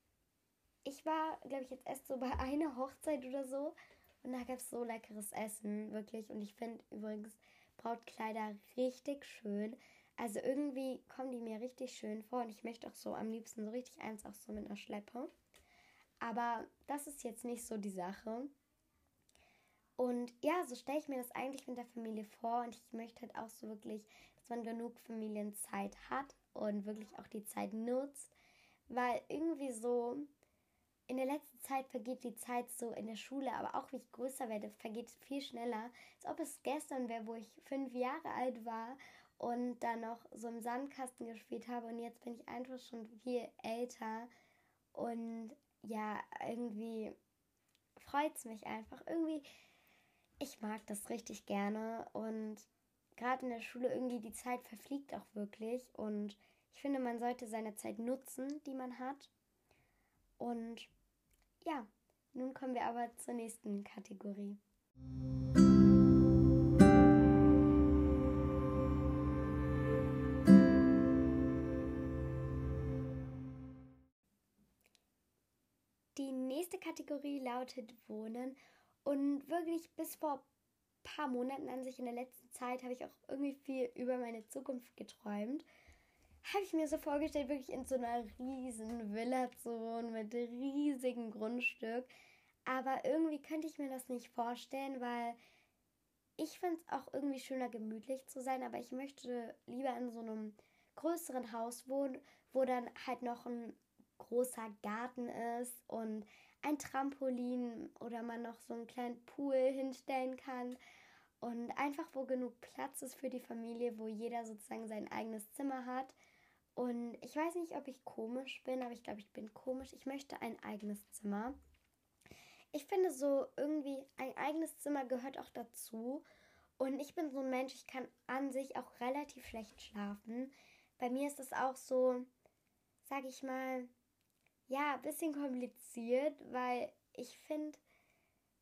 ich 0.84 1.06
war, 1.06 1.39
glaube 1.48 1.63
ich, 1.63 1.69
jetzt 1.69 1.86
erst 1.86 2.08
so 2.08 2.17
bei 2.17 2.32
einer 2.39 2.76
Hochzeit 2.78 3.24
oder 3.26 3.43
so. 3.43 3.76
Und 4.24 4.34
da 4.34 4.43
gab 4.43 4.58
es 4.58 4.69
so 4.69 4.84
leckeres 4.84 5.32
Essen, 5.32 5.91
wirklich. 5.91 6.30
Und 6.30 6.41
ich 6.41 6.56
finde 6.56 6.84
übrigens, 6.89 7.38
Brautkleider 7.78 8.56
richtig 8.78 9.26
schön. 9.26 9.76
Also 10.17 10.39
irgendwie 10.39 11.04
kommen 11.08 11.32
die 11.32 11.41
mir 11.41 11.60
richtig 11.60 11.95
schön 11.98 12.24
vor 12.24 12.41
und 12.41 12.50
ich 12.50 12.63
möchte 12.63 12.88
auch 12.88 12.93
so 12.93 13.13
am 13.13 13.32
liebsten 13.32 13.65
so 13.65 13.71
richtig 13.71 14.02
eins 14.02 14.26
auch 14.26 14.34
so 14.34 14.54
mit 14.54 14.65
einer 14.65 14.78
Schleppe. 14.78 15.30
Aber 16.19 16.65
das 16.88 17.08
ist 17.08 17.24
jetzt 17.24 17.43
nicht 17.43 17.65
so 17.65 17.78
die 17.78 17.91
Sache. 17.91 18.48
Und 19.97 20.34
ja, 20.41 20.63
so 20.65 20.75
stelle 20.75 20.99
ich 20.99 21.08
mir 21.08 21.17
das 21.17 21.31
eigentlich 21.31 21.67
mit 21.67 21.77
der 21.77 21.86
Familie 21.86 22.25
vor. 22.25 22.62
Und 22.62 22.75
ich 22.75 22.84
möchte 22.91 23.21
halt 23.21 23.36
auch 23.36 23.49
so 23.49 23.67
wirklich, 23.67 24.05
dass 24.36 24.49
man 24.49 24.63
genug 24.63 24.99
Familienzeit 25.01 25.95
hat 26.10 26.36
und 26.53 26.86
wirklich 26.86 27.17
auch 27.17 27.27
die 27.27 27.45
Zeit 27.45 27.73
nutzt, 27.73 28.36
weil 28.88 29.21
irgendwie 29.29 29.71
so 29.71 30.17
in 31.08 31.17
der 31.17 31.25
letzten 31.27 31.60
Zeit 31.62 31.88
vergeht 31.88 32.23
die 32.23 32.36
Zeit 32.36 32.69
so 32.71 32.91
in 32.91 33.05
der 33.05 33.15
Schule, 33.15 33.53
aber 33.53 33.75
auch 33.75 33.91
wie 33.91 33.97
ich 33.97 34.12
größer 34.12 34.49
werde, 34.49 34.71
vergeht 34.71 35.08
es 35.08 35.15
viel 35.17 35.41
schneller, 35.41 35.91
als 36.15 36.25
ob 36.25 36.39
es 36.39 36.63
gestern 36.63 37.08
wäre, 37.10 37.27
wo 37.27 37.36
ich 37.36 37.47
fünf 37.65 37.93
Jahre 37.93 38.29
alt 38.36 38.65
war 38.65 38.97
und 39.38 39.79
dann 39.79 40.01
noch 40.01 40.19
so 40.31 40.47
im 40.47 40.62
Sandkasten 40.62 41.27
gespielt 41.27 41.67
habe 41.67 41.88
und 41.88 41.99
jetzt 41.99 42.21
bin 42.23 42.34
ich 42.34 42.47
einfach 42.47 42.79
schon 42.79 43.05
viel 43.23 43.47
älter. 43.63 44.27
Und 44.93 45.51
ja, 45.84 46.19
irgendwie 46.47 47.12
freut 47.97 48.36
es 48.36 48.45
mich 48.45 48.65
einfach. 48.65 49.01
Irgendwie, 49.08 49.43
ich 50.39 50.62
mag 50.62 50.86
das 50.88 51.10
richtig 51.10 51.45
gerne 51.45 52.08
und 52.13 52.58
gerade 53.15 53.43
in 53.45 53.52
der 53.52 53.62
Schule 53.62 53.93
irgendwie 53.93 54.19
die 54.19 54.34
Zeit 54.34 54.62
verfliegt 54.67 55.13
auch 55.13 55.26
wirklich 55.34 55.88
und 55.93 56.38
ich 56.74 56.82
finde, 56.82 57.00
man 57.00 57.19
sollte 57.19 57.48
seine 57.48 57.76
Zeit 57.76 58.00
nutzen, 58.00 58.62
die 58.65 58.74
man 58.74 59.00
hat. 59.00 59.32
Und 60.38 60.89
ja, 61.65 61.88
nun 62.34 62.54
kommen 62.54 62.74
wir 62.76 62.84
aber 62.84 63.10
zur 63.15 63.34
nächsten 63.34 63.86
Kategorie. 63.86 64.58
Die 76.17 76.32
nächste 76.34 76.78
Kategorie 76.78 77.39
lautet 77.39 77.93
Wohnen 78.10 78.58
und 79.05 79.47
wirklich 79.47 79.89
bis 79.95 80.15
vor 80.15 80.43
paar 81.03 81.27
Monaten 81.27 81.69
an 81.69 81.83
sich 81.83 81.99
in 81.99 82.05
der 82.05 82.13
letzten 82.13 82.51
Zeit 82.51 82.83
habe 82.83 82.93
ich 82.93 83.05
auch 83.05 83.13
irgendwie 83.29 83.53
viel 83.53 83.89
über 83.95 84.17
meine 84.17 84.45
Zukunft 84.47 84.97
geträumt. 84.97 85.63
Habe 86.53 86.63
ich 86.63 86.73
mir 86.73 86.87
so 86.87 86.97
vorgestellt, 86.97 87.47
wirklich 87.47 87.71
in 87.71 87.85
so 87.85 87.95
einer 87.95 88.25
riesen 88.39 89.13
Villa 89.13 89.49
zu 89.57 89.79
wohnen 89.79 90.11
mit 90.11 90.33
riesigem 90.33 91.31
Grundstück. 91.31 92.05
Aber 92.65 93.05
irgendwie 93.05 93.41
könnte 93.41 93.67
ich 93.67 93.77
mir 93.77 93.89
das 93.89 94.09
nicht 94.09 94.29
vorstellen, 94.29 94.99
weil 94.99 95.35
ich 96.37 96.59
finde 96.59 96.77
es 96.81 96.89
auch 96.91 97.13
irgendwie 97.13 97.39
schöner, 97.39 97.69
gemütlich 97.69 98.25
zu 98.27 98.41
sein. 98.41 98.63
Aber 98.63 98.79
ich 98.79 98.91
möchte 98.91 99.55
lieber 99.67 99.95
in 99.97 100.09
so 100.09 100.19
einem 100.19 100.55
größeren 100.95 101.51
Haus 101.51 101.87
wohnen, 101.87 102.19
wo 102.53 102.65
dann 102.65 102.89
halt 103.05 103.21
noch 103.21 103.45
ein 103.45 103.75
großer 104.17 104.75
Garten 104.81 105.29
ist 105.29 105.83
und 105.87 106.25
ein 106.65 106.80
Trampolin 106.80 107.89
oder 107.99 108.23
man 108.23 108.41
noch 108.41 108.60
so 108.62 108.73
einen 108.73 108.88
kleinen 108.88 109.23
Pool 109.25 109.56
hinstellen 109.56 110.36
kann 110.36 110.78
und 111.39 111.71
einfach 111.78 112.08
wo 112.13 112.25
genug 112.25 112.60
Platz 112.62 113.01
ist 113.01 113.15
für 113.15 113.30
die 113.30 113.39
Familie, 113.39 113.97
wo 113.97 114.08
jeder 114.08 114.45
sozusagen 114.45 114.88
sein 114.88 115.12
eigenes 115.12 115.51
Zimmer 115.51 115.86
hat. 115.86 116.13
Und 116.73 117.17
ich 117.21 117.36
weiß 117.36 117.56
nicht, 117.56 117.75
ob 117.75 117.88
ich 117.88 118.04
komisch 118.04 118.63
bin, 118.63 118.82
aber 118.82 118.91
ich 118.91 119.04
glaube, 119.04 119.19
ich 119.19 119.32
bin 119.32 119.54
komisch. 119.54 119.93
Ich 119.93 120.06
möchte 120.06 120.41
ein 120.41 120.62
eigenes 120.63 121.10
Zimmer. 121.12 121.54
Ich 122.71 122.86
finde 122.86 123.12
so 123.12 123.45
irgendwie 123.56 124.04
ein 124.17 124.36
eigenes 124.36 124.78
Zimmer 124.80 125.06
gehört 125.06 125.39
auch 125.39 125.49
dazu. 125.49 126.23
Und 126.78 126.99
ich 126.99 127.15
bin 127.15 127.30
so 127.30 127.39
ein 127.39 127.49
Mensch, 127.49 127.73
ich 127.73 127.88
kann 127.88 128.08
an 128.28 128.51
sich 128.51 128.75
auch 128.75 128.99
relativ 128.99 129.45
schlecht 129.45 129.82
schlafen. 129.82 130.51
Bei 130.97 131.10
mir 131.10 131.28
ist 131.28 131.39
das 131.39 131.54
auch 131.54 131.75
so, 131.75 132.25
sag 133.04 133.23
ich 133.23 133.43
mal, 133.43 133.88
ja, 134.67 134.95
ein 134.95 135.01
bisschen 135.01 135.34
kompliziert, 135.34 136.36
weil 136.51 136.91
ich 137.13 137.38
finde, 137.39 137.78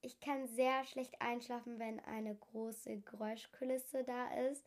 ich 0.01 0.19
kann 0.19 0.47
sehr 0.47 0.83
schlecht 0.83 1.21
einschlafen, 1.21 1.79
wenn 1.79 1.99
eine 2.01 2.35
große 2.35 2.99
Geräuschkulisse 3.01 4.03
da 4.03 4.27
ist. 4.49 4.65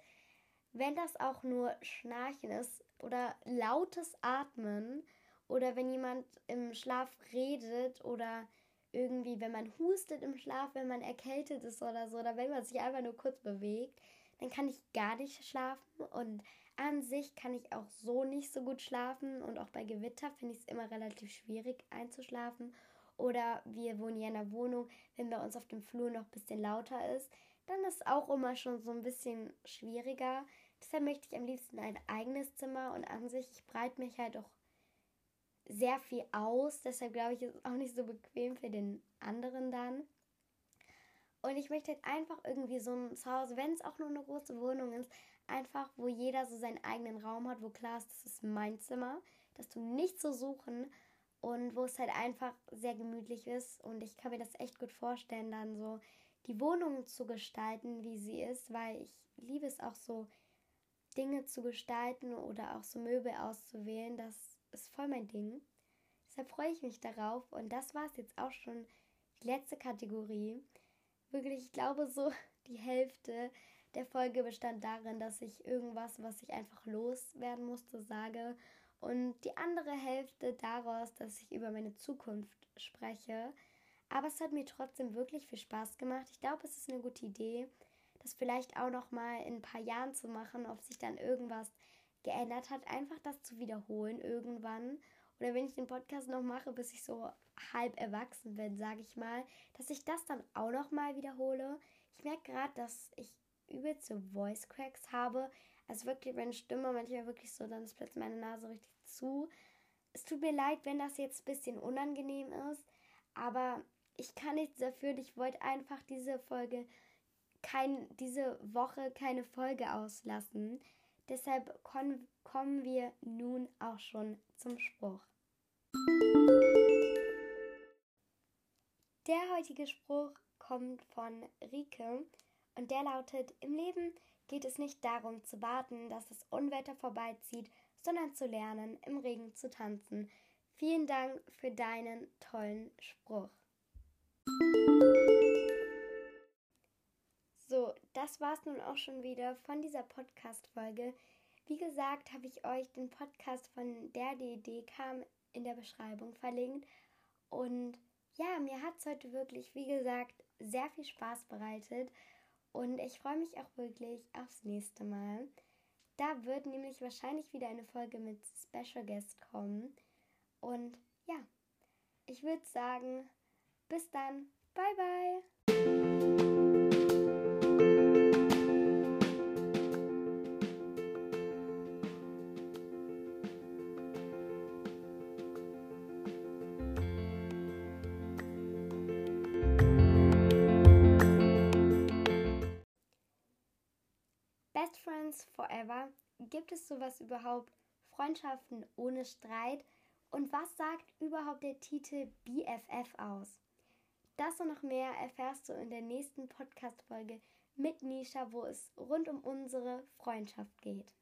Wenn 0.72 0.94
das 0.94 1.18
auch 1.20 1.42
nur 1.42 1.74
Schnarchen 1.82 2.50
ist 2.50 2.84
oder 2.98 3.34
lautes 3.44 4.16
Atmen 4.22 5.06
oder 5.48 5.76
wenn 5.76 5.90
jemand 5.90 6.26
im 6.46 6.72
Schlaf 6.74 7.10
redet 7.32 8.04
oder 8.04 8.48
irgendwie, 8.92 9.40
wenn 9.40 9.52
man 9.52 9.72
hustet 9.78 10.22
im 10.22 10.36
Schlaf, 10.36 10.74
wenn 10.74 10.88
man 10.88 11.02
erkältet 11.02 11.62
ist 11.64 11.82
oder 11.82 12.08
so, 12.08 12.18
oder 12.18 12.36
wenn 12.36 12.50
man 12.50 12.64
sich 12.64 12.80
einfach 12.80 13.02
nur 13.02 13.16
kurz 13.16 13.38
bewegt, 13.40 14.00
dann 14.38 14.50
kann 14.50 14.68
ich 14.68 14.80
gar 14.92 15.16
nicht 15.16 15.44
schlafen 15.44 16.04
und 16.12 16.42
an 16.76 17.02
sich 17.02 17.34
kann 17.34 17.54
ich 17.54 17.72
auch 17.72 17.86
so 18.02 18.24
nicht 18.24 18.52
so 18.52 18.62
gut 18.62 18.82
schlafen 18.82 19.42
und 19.42 19.58
auch 19.58 19.68
bei 19.68 19.84
Gewitter 19.84 20.30
finde 20.32 20.54
ich 20.54 20.60
es 20.60 20.68
immer 20.68 20.90
relativ 20.90 21.30
schwierig 21.32 21.84
einzuschlafen. 21.90 22.74
Oder 23.16 23.62
wir 23.64 23.98
wohnen 23.98 24.18
ja 24.18 24.28
in 24.28 24.36
einer 24.36 24.52
Wohnung, 24.52 24.88
wenn 25.16 25.30
bei 25.30 25.42
uns 25.42 25.56
auf 25.56 25.66
dem 25.68 25.82
Flur 25.82 26.10
noch 26.10 26.24
ein 26.24 26.30
bisschen 26.30 26.60
lauter 26.60 27.14
ist, 27.16 27.30
dann 27.66 27.82
ist 27.84 27.96
es 27.96 28.06
auch 28.06 28.28
immer 28.28 28.54
schon 28.56 28.78
so 28.78 28.90
ein 28.90 29.02
bisschen 29.02 29.52
schwieriger. 29.64 30.44
Deshalb 30.80 31.04
möchte 31.04 31.26
ich 31.28 31.36
am 31.36 31.46
liebsten 31.46 31.78
ein 31.78 31.98
eigenes 32.06 32.54
Zimmer 32.56 32.92
und 32.94 33.04
an 33.04 33.28
sich, 33.28 33.50
ich 33.50 33.66
breite 33.66 34.00
mich 34.00 34.18
halt 34.18 34.36
auch 34.36 34.50
sehr 35.64 35.98
viel 36.00 36.24
aus. 36.32 36.82
Deshalb 36.82 37.12
glaube 37.12 37.34
ich, 37.34 37.42
ist 37.42 37.56
es 37.56 37.64
auch 37.64 37.70
nicht 37.70 37.96
so 37.96 38.04
bequem 38.04 38.56
für 38.56 38.70
den 38.70 39.02
anderen 39.20 39.72
dann. 39.72 40.02
Und 41.42 41.56
ich 41.56 41.70
möchte 41.70 41.92
halt 41.92 42.04
einfach 42.04 42.38
irgendwie 42.44 42.80
so 42.80 42.92
ein 42.92 43.16
Zuhause, 43.16 43.56
wenn 43.56 43.72
es 43.72 43.80
auch 43.80 43.98
nur 43.98 44.08
eine 44.08 44.22
große 44.22 44.60
Wohnung 44.60 44.92
ist, 44.92 45.10
einfach, 45.48 45.90
wo 45.96 46.08
jeder 46.08 46.46
so 46.46 46.56
seinen 46.56 46.82
eigenen 46.84 47.18
Raum 47.18 47.48
hat, 47.48 47.60
wo 47.60 47.70
klar 47.70 47.98
ist, 47.98 48.10
das 48.10 48.26
ist 48.26 48.42
mein 48.42 48.78
Zimmer, 48.80 49.20
dass 49.54 49.68
du 49.68 49.80
nichts 49.80 50.20
zu 50.20 50.32
suchen 50.32 50.90
und 51.40 51.76
wo 51.76 51.84
es 51.84 51.98
halt 51.98 52.10
einfach 52.14 52.54
sehr 52.72 52.94
gemütlich 52.94 53.46
ist. 53.46 53.82
Und 53.84 54.02
ich 54.02 54.16
kann 54.16 54.32
mir 54.32 54.38
das 54.38 54.58
echt 54.58 54.78
gut 54.78 54.92
vorstellen, 54.92 55.50
dann 55.50 55.76
so 55.76 56.00
die 56.46 56.60
Wohnung 56.60 57.06
zu 57.06 57.26
gestalten, 57.26 58.02
wie 58.02 58.18
sie 58.18 58.42
ist, 58.42 58.72
weil 58.72 59.02
ich 59.02 59.26
liebe 59.36 59.66
es 59.66 59.80
auch 59.80 59.94
so, 59.94 60.26
Dinge 61.16 61.46
zu 61.46 61.62
gestalten 61.62 62.34
oder 62.34 62.76
auch 62.76 62.82
so 62.82 62.98
Möbel 62.98 63.32
auszuwählen. 63.32 64.16
Das 64.16 64.58
ist 64.72 64.88
voll 64.88 65.08
mein 65.08 65.28
Ding. 65.28 65.62
Deshalb 66.28 66.50
freue 66.50 66.70
ich 66.70 66.82
mich 66.82 67.00
darauf. 67.00 67.50
Und 67.52 67.70
das 67.70 67.94
war 67.94 68.06
es 68.06 68.16
jetzt 68.16 68.36
auch 68.38 68.52
schon 68.52 68.86
die 69.42 69.48
letzte 69.48 69.76
Kategorie. 69.76 70.62
Wirklich, 71.30 71.64
ich 71.64 71.72
glaube, 71.72 72.08
so 72.08 72.30
die 72.66 72.76
Hälfte 72.76 73.50
der 73.96 74.06
Folge 74.06 74.42
bestand 74.42 74.84
darin, 74.84 75.18
dass 75.18 75.40
ich 75.40 75.66
irgendwas, 75.66 76.22
was 76.22 76.42
ich 76.42 76.52
einfach 76.52 76.84
loswerden 76.84 77.64
musste, 77.64 78.02
sage. 78.02 78.54
Und 79.00 79.34
die 79.44 79.56
andere 79.56 79.90
Hälfte 79.90 80.52
daraus, 80.52 81.14
dass 81.14 81.40
ich 81.40 81.50
über 81.50 81.70
meine 81.70 81.94
Zukunft 81.94 82.68
spreche. 82.76 83.52
Aber 84.10 84.28
es 84.28 84.40
hat 84.40 84.52
mir 84.52 84.66
trotzdem 84.66 85.14
wirklich 85.14 85.46
viel 85.46 85.58
Spaß 85.58 85.96
gemacht. 85.96 86.26
Ich 86.30 86.40
glaube, 86.40 86.60
es 86.64 86.76
ist 86.76 86.92
eine 86.92 87.00
gute 87.00 87.24
Idee, 87.24 87.68
das 88.20 88.34
vielleicht 88.34 88.76
auch 88.76 88.90
noch 88.90 89.10
mal 89.10 89.42
in 89.42 89.56
ein 89.56 89.62
paar 89.62 89.80
Jahren 89.80 90.14
zu 90.14 90.28
machen, 90.28 90.66
ob 90.66 90.82
sich 90.82 90.98
dann 90.98 91.16
irgendwas 91.16 91.72
geändert 92.22 92.68
hat, 92.68 92.86
einfach 92.88 93.18
das 93.20 93.42
zu 93.42 93.58
wiederholen 93.58 94.20
irgendwann. 94.20 94.98
Oder 95.40 95.54
wenn 95.54 95.64
ich 95.64 95.74
den 95.74 95.86
Podcast 95.86 96.28
noch 96.28 96.42
mache, 96.42 96.72
bis 96.72 96.92
ich 96.92 97.02
so 97.02 97.30
halb 97.72 97.98
erwachsen 97.98 98.56
bin, 98.56 98.76
sage 98.76 99.00
ich 99.00 99.16
mal, 99.16 99.42
dass 99.74 99.88
ich 99.88 100.04
das 100.04 100.24
dann 100.26 100.42
auch 100.52 100.70
noch 100.70 100.90
mal 100.90 101.16
wiederhole. 101.16 101.78
Ich 102.18 102.24
merke 102.24 102.52
gerade, 102.52 102.72
dass 102.74 103.10
ich 103.16 103.34
übelste 103.68 104.20
Voice 104.32 104.68
Cracks 104.68 105.12
habe. 105.12 105.50
Also 105.88 106.06
wirklich, 106.06 106.34
meine 106.34 106.52
Stimme 106.52 106.92
manchmal 106.92 107.26
wirklich 107.26 107.52
so, 107.52 107.66
dann 107.66 107.84
ist 107.84 107.96
plötzlich 107.96 108.16
meine 108.16 108.36
Nase 108.36 108.68
richtig 108.68 109.04
zu. 109.04 109.48
Es 110.12 110.24
tut 110.24 110.40
mir 110.40 110.52
leid, 110.52 110.78
wenn 110.84 110.98
das 110.98 111.16
jetzt 111.18 111.42
ein 111.42 111.52
bisschen 111.52 111.78
unangenehm 111.78 112.52
ist, 112.72 112.84
aber 113.34 113.82
ich 114.16 114.34
kann 114.34 114.54
nichts 114.54 114.78
dafür. 114.78 115.16
Ich 115.18 115.36
wollte 115.36 115.60
einfach 115.62 116.02
diese 116.08 116.38
Folge, 116.38 116.86
kein, 117.62 118.08
diese 118.16 118.58
Woche 118.62 119.10
keine 119.10 119.44
Folge 119.44 119.92
auslassen. 119.92 120.80
Deshalb 121.28 121.82
kommen 121.82 122.84
wir 122.84 123.12
nun 123.20 123.68
auch 123.78 123.98
schon 123.98 124.38
zum 124.56 124.78
Spruch. 124.78 125.20
Der 129.26 129.56
heutige 129.56 129.86
Spruch 129.86 130.30
kommt 130.58 131.02
von 131.02 131.44
Rike 131.60 132.24
und 132.76 132.90
der 132.90 133.02
lautet, 133.02 133.54
im 133.60 133.74
Leben 133.74 134.14
geht 134.48 134.64
es 134.64 134.78
nicht 134.78 135.04
darum 135.04 135.42
zu 135.44 135.60
warten, 135.60 136.08
dass 136.08 136.28
das 136.28 136.44
Unwetter 136.50 136.94
vorbeizieht, 136.94 137.70
sondern 138.00 138.34
zu 138.34 138.46
lernen, 138.46 138.98
im 139.06 139.18
Regen 139.18 139.54
zu 139.54 139.68
tanzen. 139.70 140.30
Vielen 140.76 141.06
Dank 141.06 141.42
für 141.52 141.70
deinen 141.70 142.28
tollen 142.38 142.90
Spruch. 143.00 143.48
So, 147.68 147.94
das 148.12 148.40
war's 148.40 148.64
nun 148.64 148.80
auch 148.80 148.96
schon 148.96 149.22
wieder 149.22 149.56
von 149.56 149.82
dieser 149.82 150.02
Podcast-Folge. 150.02 151.14
Wie 151.66 151.78
gesagt, 151.78 152.32
habe 152.32 152.46
ich 152.46 152.64
euch 152.64 152.92
den 152.92 153.10
Podcast 153.10 153.66
von 153.68 154.12
der 154.12 154.36
die 154.36 154.52
Idee 154.52 154.84
kam 154.96 155.24
in 155.52 155.64
der 155.64 155.74
Beschreibung 155.74 156.34
verlinkt. 156.34 156.86
Und 157.48 157.98
ja, 158.34 158.60
mir 158.60 158.80
hat 158.82 158.98
es 158.98 159.06
heute 159.06 159.32
wirklich, 159.32 159.74
wie 159.74 159.86
gesagt, 159.86 160.44
sehr 160.60 160.88
viel 160.90 161.04
Spaß 161.04 161.44
bereitet. 161.44 162.12
Und 162.76 162.98
ich 162.98 163.18
freue 163.20 163.38
mich 163.38 163.56
auch 163.56 163.76
wirklich 163.76 164.28
aufs 164.38 164.62
nächste 164.62 165.02
Mal. 165.02 165.48
Da 166.18 166.44
wird 166.44 166.66
nämlich 166.66 167.00
wahrscheinlich 167.00 167.50
wieder 167.54 167.68
eine 167.68 167.84
Folge 167.84 168.18
mit 168.18 168.38
Special 168.44 169.02
Guest 169.02 169.40
kommen. 169.50 169.96
Und 170.60 170.98
ja, 171.24 171.38
ich 172.26 172.42
würde 172.42 172.66
sagen, 172.66 173.30
bis 173.88 174.10
dann. 174.10 174.48
Bye 174.74 175.42
bye. 175.66 176.45
Friends 195.06 195.44
Forever? 195.54 196.08
Gibt 196.40 196.72
es 196.72 196.88
sowas 196.88 197.20
überhaupt? 197.20 197.72
Freundschaften 198.08 198.84
ohne 198.96 199.24
Streit? 199.24 199.84
Und 200.32 200.52
was 200.52 200.76
sagt 200.76 201.14
überhaupt 201.20 201.62
der 201.62 201.78
Titel 201.78 202.26
BFF 202.44 203.14
aus? 203.16 203.60
Das 204.36 204.58
und 204.58 204.66
noch 204.66 204.82
mehr 204.82 205.12
erfährst 205.22 205.68
du 205.68 205.74
in 205.74 205.90
der 205.90 206.02
nächsten 206.02 206.48
Podcast-Folge 206.48 207.40
mit 207.76 208.02
Nisha, 208.02 208.50
wo 208.50 208.64
es 208.64 208.90
rund 208.96 209.28
um 209.28 209.44
unsere 209.44 210.02
Freundschaft 210.16 210.82
geht. 210.82 211.14